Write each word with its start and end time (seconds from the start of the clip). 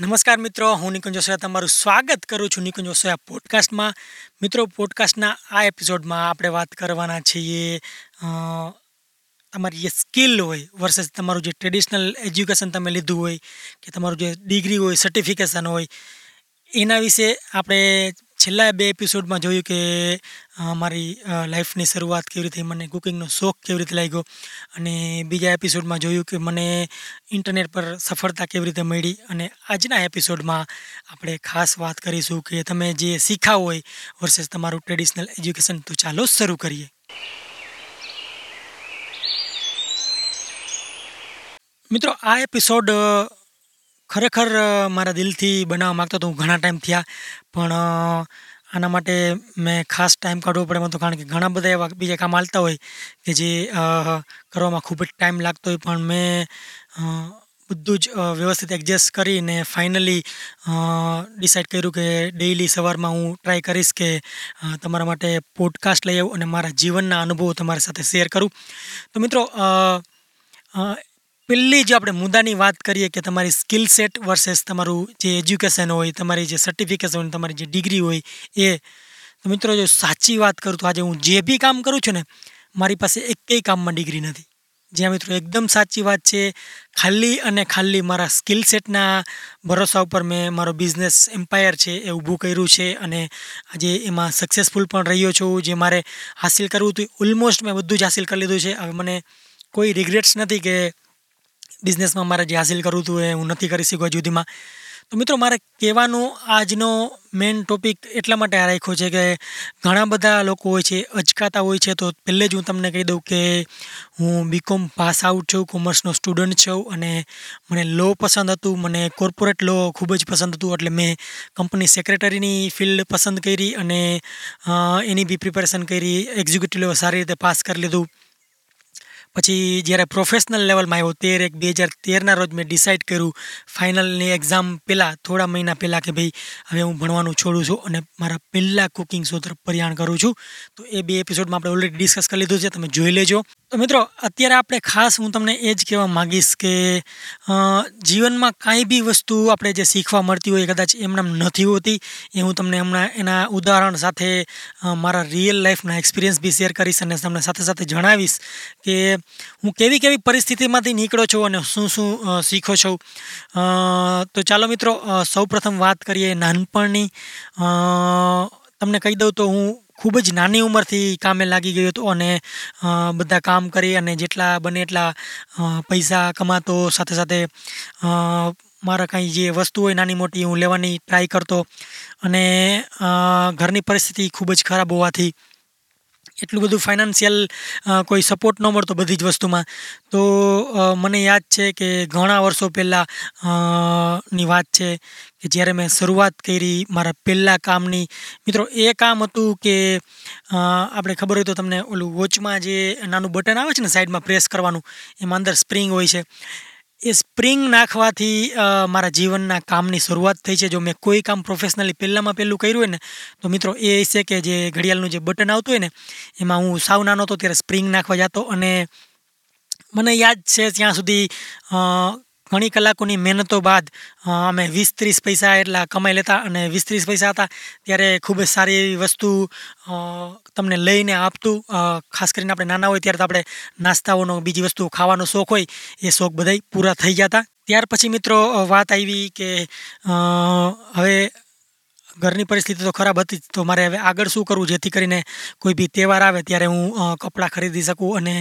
નમસ્કાર 0.00 0.36
મિત્રો, 0.36 0.74
હું 0.74 0.92
નિકુંજ 0.92 1.14
જોશિયા 1.14 1.36
તમારું 1.36 1.68
સ્વાગત 1.68 2.24
કરું 2.24 2.48
છું 2.48 2.64
નિકુંજ 2.64 2.86
જોશિયા 2.86 3.16
પોડકાસ્ટમાં. 3.16 3.94
મિત્રો, 4.42 4.66
પોડકાસ્ટના 4.66 5.36
આ 5.50 5.64
એપિસોડમાં 5.64 6.30
આપણે 6.30 6.48
વાત 6.48 6.68
કરવાના 6.68 7.20
છીએ 7.20 7.80
તમારી 9.52 9.78
જે 9.78 9.88
સ્કિલ 9.88 10.40
હોય 10.40 10.68
વર્સેસ 10.74 11.10
તમારું 11.16 11.42
જે 11.42 11.52
ટ્રેડિશનલ 11.52 12.16
એજ્યુકેશન 12.18 12.70
તમે 12.70 12.90
લીધું 12.90 13.18
હોય 13.18 13.36
કે 13.82 13.90
તમારું 13.90 14.18
જે 14.18 14.34
ડિગ્રી 14.44 14.76
હોય 14.76 14.94
સર્ટિફિકેશન 14.94 15.66
હોય, 15.66 15.88
એના 16.74 16.98
વિશે 16.98 17.36
આપણે 17.54 18.12
છેલ્લા 18.42 18.72
બે 18.72 18.86
એપિસોડમાં 18.88 19.42
જોયું 19.44 19.64
કે 19.70 19.78
મારી 20.74 21.08
લાઈફની 21.46 21.88
શરૂઆત 21.90 22.28
કેવી 22.32 22.44
રીતે, 22.46 22.62
મને 22.62 22.86
કુકિંગનો 22.86 23.26
શોખ 23.28 23.58
કેવી 23.66 23.80
રીતે 23.82 23.94
લાગ્યો 23.94 24.22
અને 24.76 24.94
બીજા 25.30 25.56
એપિસોડમાં 25.58 26.02
જોયું 26.04 26.28
કે 26.30 26.40
મને 26.46 26.66
ઇન્ટરનેટ 27.30 27.72
પર 27.72 27.88
સફળતા 27.98 28.46
કેવી 28.46 28.70
રીતે 28.70 28.82
મળી 28.82 29.16
અને 29.30 29.50
આજના 29.68 30.00
એપિસોડમાં 30.08 30.64
આપણે 31.12 31.36
ખાસ 31.50 31.76
વાત 31.78 32.00
કરીશું 32.00 32.40
કે 32.42 32.62
તમે 32.62 32.88
જે 33.02 33.10
શીખ્યા 33.18 33.64
હોય 33.64 33.82
વર્સેસ 34.22 34.48
તમારું 34.48 34.84
ટ્રેડિશનલ 34.86 35.28
એજ્યુકેશન 35.38 35.84
તો 35.86 35.98
ચાલો 36.04 36.26
શરૂ 36.36 36.56
કરીએ. 36.56 36.88
મિત્રો, 41.90 42.12
આ 42.22 42.38
એપિસોડ 42.38 42.90
ખરેખર 44.10 44.48
મારા 44.90 45.12
દિલથી 45.12 45.56
બનાવવા 45.64 45.98
માગતો 45.98 46.16
હતો. 46.16 46.28
હું 46.28 46.36
ઘણા 46.36 46.58
ટાઈમ 46.58 46.78
થયા, 46.78 47.04
પણ 47.54 47.74
આના 48.72 48.92
માટે 48.94 49.14
મેં 49.58 49.78
ખાસ 49.90 50.16
ટાઈમ 50.16 50.40
કાઢવો 50.40 50.64
પડે 50.64 50.80
મતલબ 50.80 51.00
કારણ 51.00 51.16
કે 51.16 51.24
ઘણા 51.24 51.54
બધા 51.54 51.74
એવા 51.76 51.90
બીજા 51.96 52.22
કામ 52.22 52.36
હાલતા 52.36 52.60
હોય 52.60 52.78
કે 53.24 53.32
જે 53.32 53.50
કરવામાં 54.52 54.84
ખૂબ 54.86 55.04
જ 55.04 55.10
ટાઈમ 55.10 55.40
લાગતો 55.40 55.70
હોય. 55.70 55.84
પણ 55.84 56.02
મેં 56.02 56.46
બધું 57.70 57.98
જ 57.98 58.04
વ્યવસ્થિત 58.38 58.72
એડજસ્ટ 58.72 59.10
કરીને 59.14 59.56
ફાઇનલી 59.64 60.22
ડિસાઇડ 61.36 61.68
કર્યું 61.70 61.94
કે 61.94 62.06
ડેઈલી 62.30 62.68
સવારમાં 62.68 63.12
હું 63.12 63.36
ટ્રાય 63.36 63.66
કરીશ 63.66 63.92
કે 63.92 64.08
તમારા 64.82 65.06
માટે 65.06 65.28
પોડકાસ્ટ 65.56 66.06
લઈ 66.06 66.18
આવું 66.18 66.34
અને 66.34 66.48
મારા 66.54 66.78
જીવનના 66.82 67.20
અનુભવો 67.22 67.52
તમારી 67.54 67.86
સાથે 67.86 68.02
શેર 68.02 68.28
કરું. 68.28 68.50
તો 69.12 69.16
મિત્રો 69.20 69.42
પહેલી 71.50 71.84
જે 71.84 71.94
આપણે 71.94 72.10
મુદ્દાની 72.10 72.54
વાત 72.54 72.76
કરીએ 72.76 73.08
કે 73.08 73.20
તમારી 73.20 73.50
સ્કિલ 73.50 73.86
સેટ 73.86 74.18
વર્સેસ 74.18 74.64
તમારું 74.64 75.08
જે 75.20 75.38
એજ્યુકેશન 75.38 75.90
હોય, 75.90 76.12
તમારી 76.12 76.46
જે 76.46 76.56
સર્ટિફિકેશન 76.56 77.18
હોય 77.18 77.30
તમારી 77.30 77.54
જે 77.54 77.66
ડિગ્રી 77.66 77.98
હોય 77.98 78.22
એ. 78.56 78.78
મિત્રો, 79.46 79.76
જો 79.76 79.86
સાચી 79.86 80.36
વાત 80.38 80.54
કરું 80.54 80.76
તો 80.76 80.86
આજે 80.86 81.00
હું 81.00 81.20
જે 81.20 81.40
બી 81.40 81.58
કામ 81.58 81.82
કરું 81.82 82.00
છું 82.00 82.14
ને, 82.14 82.24
મારી 82.76 82.94
પાસે 82.94 83.20
એકેય 83.20 83.60
કામમાં 83.60 83.94
ડિગ્રી 83.94 84.20
નથી. 84.20 84.44
જ્યાં 84.92 85.12
મિત્રો 85.12 85.34
એકદમ 85.34 85.66
સાચી 85.66 86.02
વાત 86.02 86.20
છે, 86.20 86.54
ખાલી 86.96 87.36
અને 87.38 87.64
ખાલી 87.64 88.00
મારા 88.00 88.26
સ્કિલ 88.26 88.62
સેટના 88.62 89.24
ભરોસા 89.64 90.00
ઉપર 90.00 90.22
મેં 90.22 90.54
મારો 90.54 90.72
બિઝનેસ 90.72 91.28
એમ્પાયર 91.32 91.76
છે 91.76 91.90
એ 91.90 92.10
ઊભું 92.10 92.38
કર્યું 92.38 92.68
છે 92.68 92.94
અને 92.94 93.28
આજે 93.74 93.96
એમાં 93.96 94.30
સક્સેસફુલ 94.30 94.86
પણ 94.86 95.04
રહ્યો 95.04 95.32
છું. 95.32 95.62
જે 95.62 95.74
મારે 95.74 96.04
હાસિલ 96.42 96.68
કરવું 96.68 96.90
હતું 96.90 97.06
ઓલમોસ્ટ 97.20 97.62
મેં 97.62 97.74
બધું 97.74 97.98
જ 97.98 98.02
હાસિલ 98.02 98.24
કરી 98.24 98.40
લીધું 98.40 98.60
છે. 98.60 98.72
હવે 98.72 98.90
મને 98.90 99.22
કોઈ 99.72 99.92
રિગ્રેટ્સ 99.92 100.36
નથી 100.36 100.58
કે 100.58 100.92
બિઝનેસમાં 101.84 102.28
મારે 102.28 102.44
જે 102.44 102.56
હાસિલ 102.56 102.82
કરવું 102.82 103.02
હતું 103.02 103.24
એ 103.24 103.32
હું 103.32 103.48
નથી 103.48 103.72
કરી 103.72 103.84
શક્યો 103.84 104.08
જુદીમાં. 104.08 104.46
તો 105.10 105.16
મિત્રો, 105.16 105.36
મારે 105.36 105.56
કહેવાનો 105.80 106.18
આજનો 106.56 106.88
મેઇન 107.34 107.62
ટોપિક 107.62 107.98
એટલા 108.18 108.36
માટે 108.36 108.56
આ 108.58 108.66
રાખ્યો 108.66 108.94
છે 109.00 109.08
કે 109.14 109.22
ઘણા 109.84 110.04
બધા 110.12 110.42
લોકો 110.42 110.74
હોય 110.74 110.86
છે 110.88 110.98
અચકાતા 111.20 111.64
હોય 111.66 111.82
છે, 111.84 111.94
તો 111.94 112.12
પહેલે 112.26 112.44
જ 112.48 112.54
હું 112.54 112.64
તમને 112.64 112.90
કહી 112.94 113.06
દઉં 113.10 113.20
કે 113.30 113.40
હું 114.20 114.50
બીકોમ 114.52 114.86
પાસ 114.96 115.24
આઉટ 115.24 115.50
છું 115.52 115.66
કોમર્સનો 115.66 116.12
સ્ટુડન્ટ 116.12 116.62
છું 116.62 116.86
અને 116.92 117.10
મને 117.70 117.84
લો 117.98 118.08
પસંદ 118.14 118.50
હતું, 118.50 118.78
મને 118.80 119.02
કોર્પોરેટ 119.18 119.66
લો 119.68 119.76
ખૂબ 119.96 120.14
જ 120.14 120.30
પસંદ 120.30 120.54
હતું, 120.54 120.74
એટલે 120.74 120.90
મેં 120.90 121.16
કંપની 121.56 121.94
સેક્રેટરીની 121.96 122.70
ફિલ્ડ 122.70 123.08
પસંદ 123.10 123.38
કરી 123.40 123.74
અને 123.74 124.00
એની 125.10 125.28
બી 125.30 125.42
પ્રિપેરેશન 125.44 125.90
કરી 125.90 126.18
એક્ઝિક્યુટિવ 126.40 126.80
લેવલ 126.80 126.94
સારી 126.94 127.24
રીતે 127.24 127.34
પાસ 127.34 127.62
કરી 127.62 127.82
લીધું. 127.82 128.06
પછી 129.34 129.82
જ્યારે 129.86 130.04
પ્રોફેશનલ 130.04 130.66
લેવલમાં 130.66 130.98
આવ્યો, 130.98 131.12
તેર 131.12 131.42
એક 131.42 131.54
બે 131.56 131.70
હજાર 131.70 131.90
તેરના 132.04 132.34
રોજ 132.34 132.52
મેં 132.52 132.66
ડિસાઇડ 132.66 133.06
કર્યું 133.08 133.32
ફાઇનલની 133.76 134.32
એક્ઝામ 134.36 134.66
પહેલાં 134.86 135.16
થોડા 135.24 135.46
મહિના 135.46 135.74
પહેલાં 135.74 136.02
કે 136.02 136.12
ભાઈ, 136.16 136.32
હવે 136.70 136.82
હું 136.82 136.98
ભણવાનું 136.98 137.34
છોડું 137.34 137.64
છું 137.64 137.80
અને 137.86 138.02
મારા 138.20 138.42
પહેલાં 138.52 138.90
કુકિંગ 138.94 139.24
શો 139.24 139.38
તરફ 139.38 139.60
પ્રયાણ 139.64 139.94
કરું 139.94 140.18
છું. 140.18 140.34
તો 140.76 140.84
એ 140.90 141.02
બે 141.02 141.20
એપિસોડમાં 141.20 141.58
આપણે 141.60 141.70
ઓલરેડી 141.70 141.96
ડિસ્કસ 141.96 142.26
કરી 142.28 142.40
લીધું 142.42 142.58
છે, 142.58 142.68
તમે 142.68 142.88
જોઈ 142.88 143.12
લેજો. 143.12 143.42
તો 143.72 143.78
મિત્રો, 143.78 143.98
અત્યારે 144.26 144.54
આપણે 144.54 144.78
ખાસ 144.82 145.16
હું 145.20 145.32
તમને 145.32 145.52
એ 145.62 145.72
જ 145.72 145.84
કહેવા 145.88 146.06
માગીશ 146.08 146.48
કે 146.58 146.70
જીવનમાં 148.04 148.54
કાંઈ 148.58 148.86
બી 148.92 149.00
વસ્તુ 149.08 149.36
આપણે 149.46 149.72
જે 149.72 149.84
શીખવા 149.84 150.22
મળતી 150.22 150.54
હોય 150.54 150.66
કદાચ 150.66 150.94
એમનામ 150.98 151.28
નથી 151.38 151.66
હોતી. 151.70 151.98
એ 152.34 152.40
હું 152.40 152.54
તમને 152.54 152.80
હમણાં 152.80 153.14
એના 153.16 153.42
ઉદાહરણ 153.58 153.98
સાથે 154.02 154.30
મારા 154.96 155.22
રિયલ 155.30 155.62
લાઈફના 155.66 155.98
એક્સપિરિયન્સ 156.02 156.40
બી 156.40 156.54
શેર 156.58 156.72
કરીશ 156.72 157.02
અને 157.04 157.18
તમને 157.22 157.42
સાથે 157.46 157.62
સાથે 157.62 157.86
જણાવીશ 157.86 158.36
કે, 158.84 158.96
હું 159.62 159.72
કેવી 159.74 160.02
કેવી 160.04 160.24
પરિસ્થિતિમાંથી 160.28 160.96
નીકળો 161.00 161.26
છું 161.34 161.46
અને 161.46 161.60
શું 161.72 161.86
શું 161.88 162.42
શીખો 162.42 162.74
છું. 162.76 162.96
તો 164.34 164.42
ચાલો 164.42 164.66
મિત્રો 164.72 164.96
સૌપ્રથમ 165.34 165.78
વાત 165.84 166.02
કરીએ 166.08 166.34
નાનપણની. 166.34 167.06
તમને 168.80 168.98
કહી 168.98 169.16
દઉં 169.20 169.32
તો 169.38 169.46
હું 169.46 169.70
ખૂબ 170.00 170.16
જ 170.20 170.32
નાની 170.32 170.62
ઉંમરથી 170.62 171.16
કામે 171.18 171.44
લાગી 171.46 171.72
ગયો 171.72 171.90
હતો 171.90 172.08
અને 172.08 172.28
બધા 173.16 173.40
કામ 173.42 173.68
કરી 173.70 173.94
અને 173.96 174.12
જેટલા 174.16 174.52
બને 174.60 174.82
એટલા 174.82 175.08
પૈસા 175.88 176.26
કમાતો. 176.34 176.76
સાથે 176.90 177.14
સાથે 177.14 177.40
મારા 178.82 179.06
કાંઈ 179.06 179.32
જે 179.36 179.44
વસ્તુ 179.52 179.82
હોય 179.82 179.94
નાની 179.94 180.14
મોટી 180.16 180.44
હું 180.44 180.58
લેવાની 180.58 180.94
ટ્રાય 180.98 181.26
કરતો. 181.28 181.58
અને 182.22 182.44
ઘરની 183.56 183.82
પરિસ્થિતિ 183.82 184.28
ખૂબ 184.30 184.52
જ 184.52 184.64
ખરાબ 184.64 184.92
હોવાથી 184.92 185.30
એટલું 186.42 186.62
બધું 186.64 186.80
ફાઇનાન્શિયલ 186.80 187.36
કોઈ 188.08 188.22
સપોર્ટ 188.22 188.60
ન 188.60 188.68
મળતો 188.72 188.94
બધી 188.94 189.18
જ 189.20 189.24
વસ્તુમાં. 189.24 189.64
તો 190.12 190.20
મને 190.96 191.20
યાદ 191.22 191.44
છે 191.54 191.66
કે 191.72 191.88
ઘણા 192.14 192.40
વર્ષો 192.44 192.70
પહેલાં 192.70 193.06
ની 194.32 194.48
વાત 194.52 194.68
છે 194.78 194.88
કે 195.40 195.46
જ્યારે 195.48 195.72
મેં 195.72 195.88
શરૂઆત 195.88 196.36
કરી 196.46 196.86
મારા 196.90 197.16
પહેલાં 197.26 197.60
કામની. 197.60 198.06
મિત્રો, 198.46 198.64
એ 198.74 198.94
કામ 198.94 199.24
હતું 199.24 199.56
કે 199.64 199.76
આપણે 200.52 201.14
ખબર 201.20 201.36
હોય 201.36 201.48
તો 201.50 201.54
તમને 201.54 201.78
ઓલું 201.84 202.14
વોચમાં 202.14 202.60
જે 202.60 202.76
નાનું 203.06 203.32
બટન 203.32 203.60
આવે 203.60 203.76
છે 203.76 203.82
ને 203.82 203.92
સાઈડમાં 203.94 204.24
પ્રેસ 204.24 204.48
કરવાનું, 204.48 204.84
એમાં 205.22 205.40
અંદર 205.40 205.56
સ્પ્રિંગ 205.56 205.90
હોય 205.92 206.08
છે. 206.14 206.22
એ 207.02 207.12
સ્પ્રિંગ 207.12 207.62
નાખવાથી 207.72 208.52
મારા 208.88 209.10
જીવનના 209.10 209.60
કામની 209.66 210.00
શરૂઆત 210.00 210.40
થઈ 210.44 210.56
છે. 210.56 210.68
જો 210.68 210.80
મેં 210.80 210.96
કોઈ 211.00 211.22
કામ 211.22 211.42
પ્રોફેશનલી 211.42 211.96
પહેલાંમાં 211.96 212.36
પહેલું 212.36 212.58
કર્યું 212.58 212.76
હોય 212.76 212.86
ને, 212.86 212.98
તો 213.40 213.48
મિત્રો 213.48 213.72
એ 213.80 214.04
છે 214.04 214.22
કે 214.22 214.40
જે 214.40 214.56
ઘડિયાળનું 214.70 215.10
જે 215.10 215.20
બટન 215.20 215.50
આવતું 215.50 215.72
હોય 215.72 215.80
ને, 215.80 215.90
એમાં 216.40 216.60
હું 216.60 216.80
સાવ 216.80 217.04
નાનો 217.04 217.24
હતો 217.24 217.36
ત્યારે 217.36 217.56
સ્પ્રિંગ 217.56 217.88
નાખવા 217.88 218.20
જતો 218.22 218.42
અને 218.52 218.70
મને 219.94 220.12
યાદ 220.14 220.42
છે 220.46 220.68
ત્યાં 220.70 220.94
સુધી 220.94 221.24
ઘણી 222.50 222.70
કલાકોની 222.70 223.16
મહેનતો 223.18 223.60
બાદ 223.62 223.90
અમે 224.26 224.64
વીસ 224.76 224.90
ત્રીસ 224.94 225.18
પૈસા 225.22 225.54
એટલા 225.56 225.84
કમાઈ 225.86 226.16
લેતા 226.18 226.38
અને 226.46 226.62
વીસ 226.68 226.84
ત્રીસ 226.84 227.06
પૈસા 227.06 227.30
હતા. 227.32 227.48
ત્યારે 227.84 228.08
ખૂબ 228.24 228.38
જ 228.42 228.46
સારી 228.46 228.78
એવી 228.80 228.98
વસ્તુ 229.02 229.28
તમને 230.54 230.76
લઈને 230.78 231.14
આપતું. 231.16 231.62
ખાસ 232.10 232.32
કરીને 232.32 232.52
આપણે 232.52 232.70
નાના 232.72 232.90
હોય 232.90 233.00
ત્યારે 233.00 233.18
તો 233.18 233.24
આપણે 233.24 233.42
નાસ્તાઓનો 233.80 234.40
બીજી 234.40 234.66
વસ્તુ 234.66 234.88
ખાવાનો 234.96 235.26
શોખ 235.26 235.50
હોય, 235.50 235.66
એ 236.02 236.10
શોખ 236.10 236.34
બધાય 236.34 236.66
પૂરા 236.72 236.96
થઈ 237.02 237.14
ગયા 237.14 237.30
હતા. 237.30 237.44
ત્યાર 237.66 237.86
પછી 237.90 238.12
મિત્રો 238.16 238.38
વાત 238.72 238.92
આવી 238.92 239.30
કે 239.38 239.48
હવે 240.96 241.14
ઘરની 242.16 242.48
પરિસ્થિતિ 242.50 242.84
તો 242.84 242.92
ખરાબ 242.92 243.18
હતી 243.20 243.40
તો 243.54 243.64
મારે 243.64 243.84
હવે 243.86 243.98
આગળ 244.00 244.28
શું 244.28 244.44
કરવું? 244.44 244.66
જેથી 244.66 244.90
કરીને 244.90 245.18
કોઈ 245.62 245.74
બી 245.78 245.88
તહેવાર 245.88 246.22
આવે 246.22 246.42
ત્યારે 246.42 246.66
હું 246.66 247.16
કપડાં 247.22 247.54
ખરીદી 247.54 247.86
શકું 247.88 248.18
અને 248.18 248.34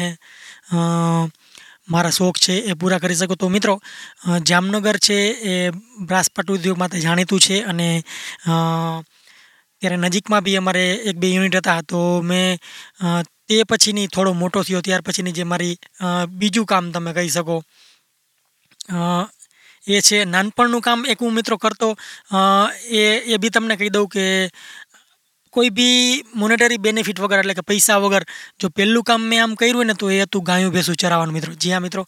મારા 1.94 2.16
શોખ 2.18 2.38
છે 2.46 2.56
એ 2.70 2.74
પૂરા 2.80 3.02
કરી 3.04 3.20
શકું. 3.20 3.38
તો 3.42 3.50
મિત્રો 3.56 3.76
જામનગર 4.50 4.98
છે 5.08 5.18
એ 5.52 5.54
બ્રાસપટ 6.10 6.52
ઉદ્યોગ 6.56 6.78
માટે 6.82 7.04
જાણીતું 7.06 7.40
છે 7.46 7.58
અને 7.72 7.90
ત્યારે 9.82 9.98
નજીકમાં 9.98 10.44
બી 10.46 10.58
અમારે 10.62 10.86
એક 11.10 11.18
બે 11.22 11.34
યુનિટ 11.34 11.60
હતા. 11.62 11.82
તો 11.82 12.00
મેં 12.22 12.58
તે 13.48 13.64
પછીની 13.70 14.08
થોડો 14.14 14.32
મોટો 14.34 14.64
થયો. 14.64 14.82
ત્યાર 14.86 15.04
પછીની 15.08 15.38
જે 15.38 15.44
મારી 15.52 15.76
બીજું 16.40 16.70
કામ 16.72 16.92
તમે 16.94 17.12
કહી 17.18 17.32
શકો. 17.36 17.58
એ 19.88 20.00
છે 20.08 20.18
નાનપણનું 20.26 20.82
કામ 20.86 21.06
એક 21.12 21.22
હું 21.24 21.34
મિત્રો 21.34 21.58
કરતો. 21.58 21.90
એ 23.00 23.02
એ 23.34 23.38
બી 23.42 23.54
તમને 23.56 23.76
કહી 23.80 23.94
દઉં 23.96 24.08
કે 24.16 24.26
કોઈ 25.54 25.70
બી 25.70 26.24
મોનેટરી 26.36 26.78
બેનિફિટ 26.78 27.20
વગર 27.20 27.40
એટલે 27.40 27.54
કે 27.54 27.62
પૈસા 27.62 27.98
વગર 27.98 28.24
જો 28.60 28.70
પહેલું 28.70 29.04
કામ 29.04 29.22
મેં 29.24 29.44
આમ 29.44 29.54
કર્યું 29.56 29.86
ને 29.86 29.94
તો 29.94 30.10
એ 30.10 30.22
હતું 30.22 30.44
ગાયું 30.44 30.74
ભેંસું 30.74 30.96
ચરાવવાનું 30.96 31.34
મિત્રો. 31.34 31.54
જી 31.54 31.72
હા 31.72 31.80
મિત્રો. 31.80 32.04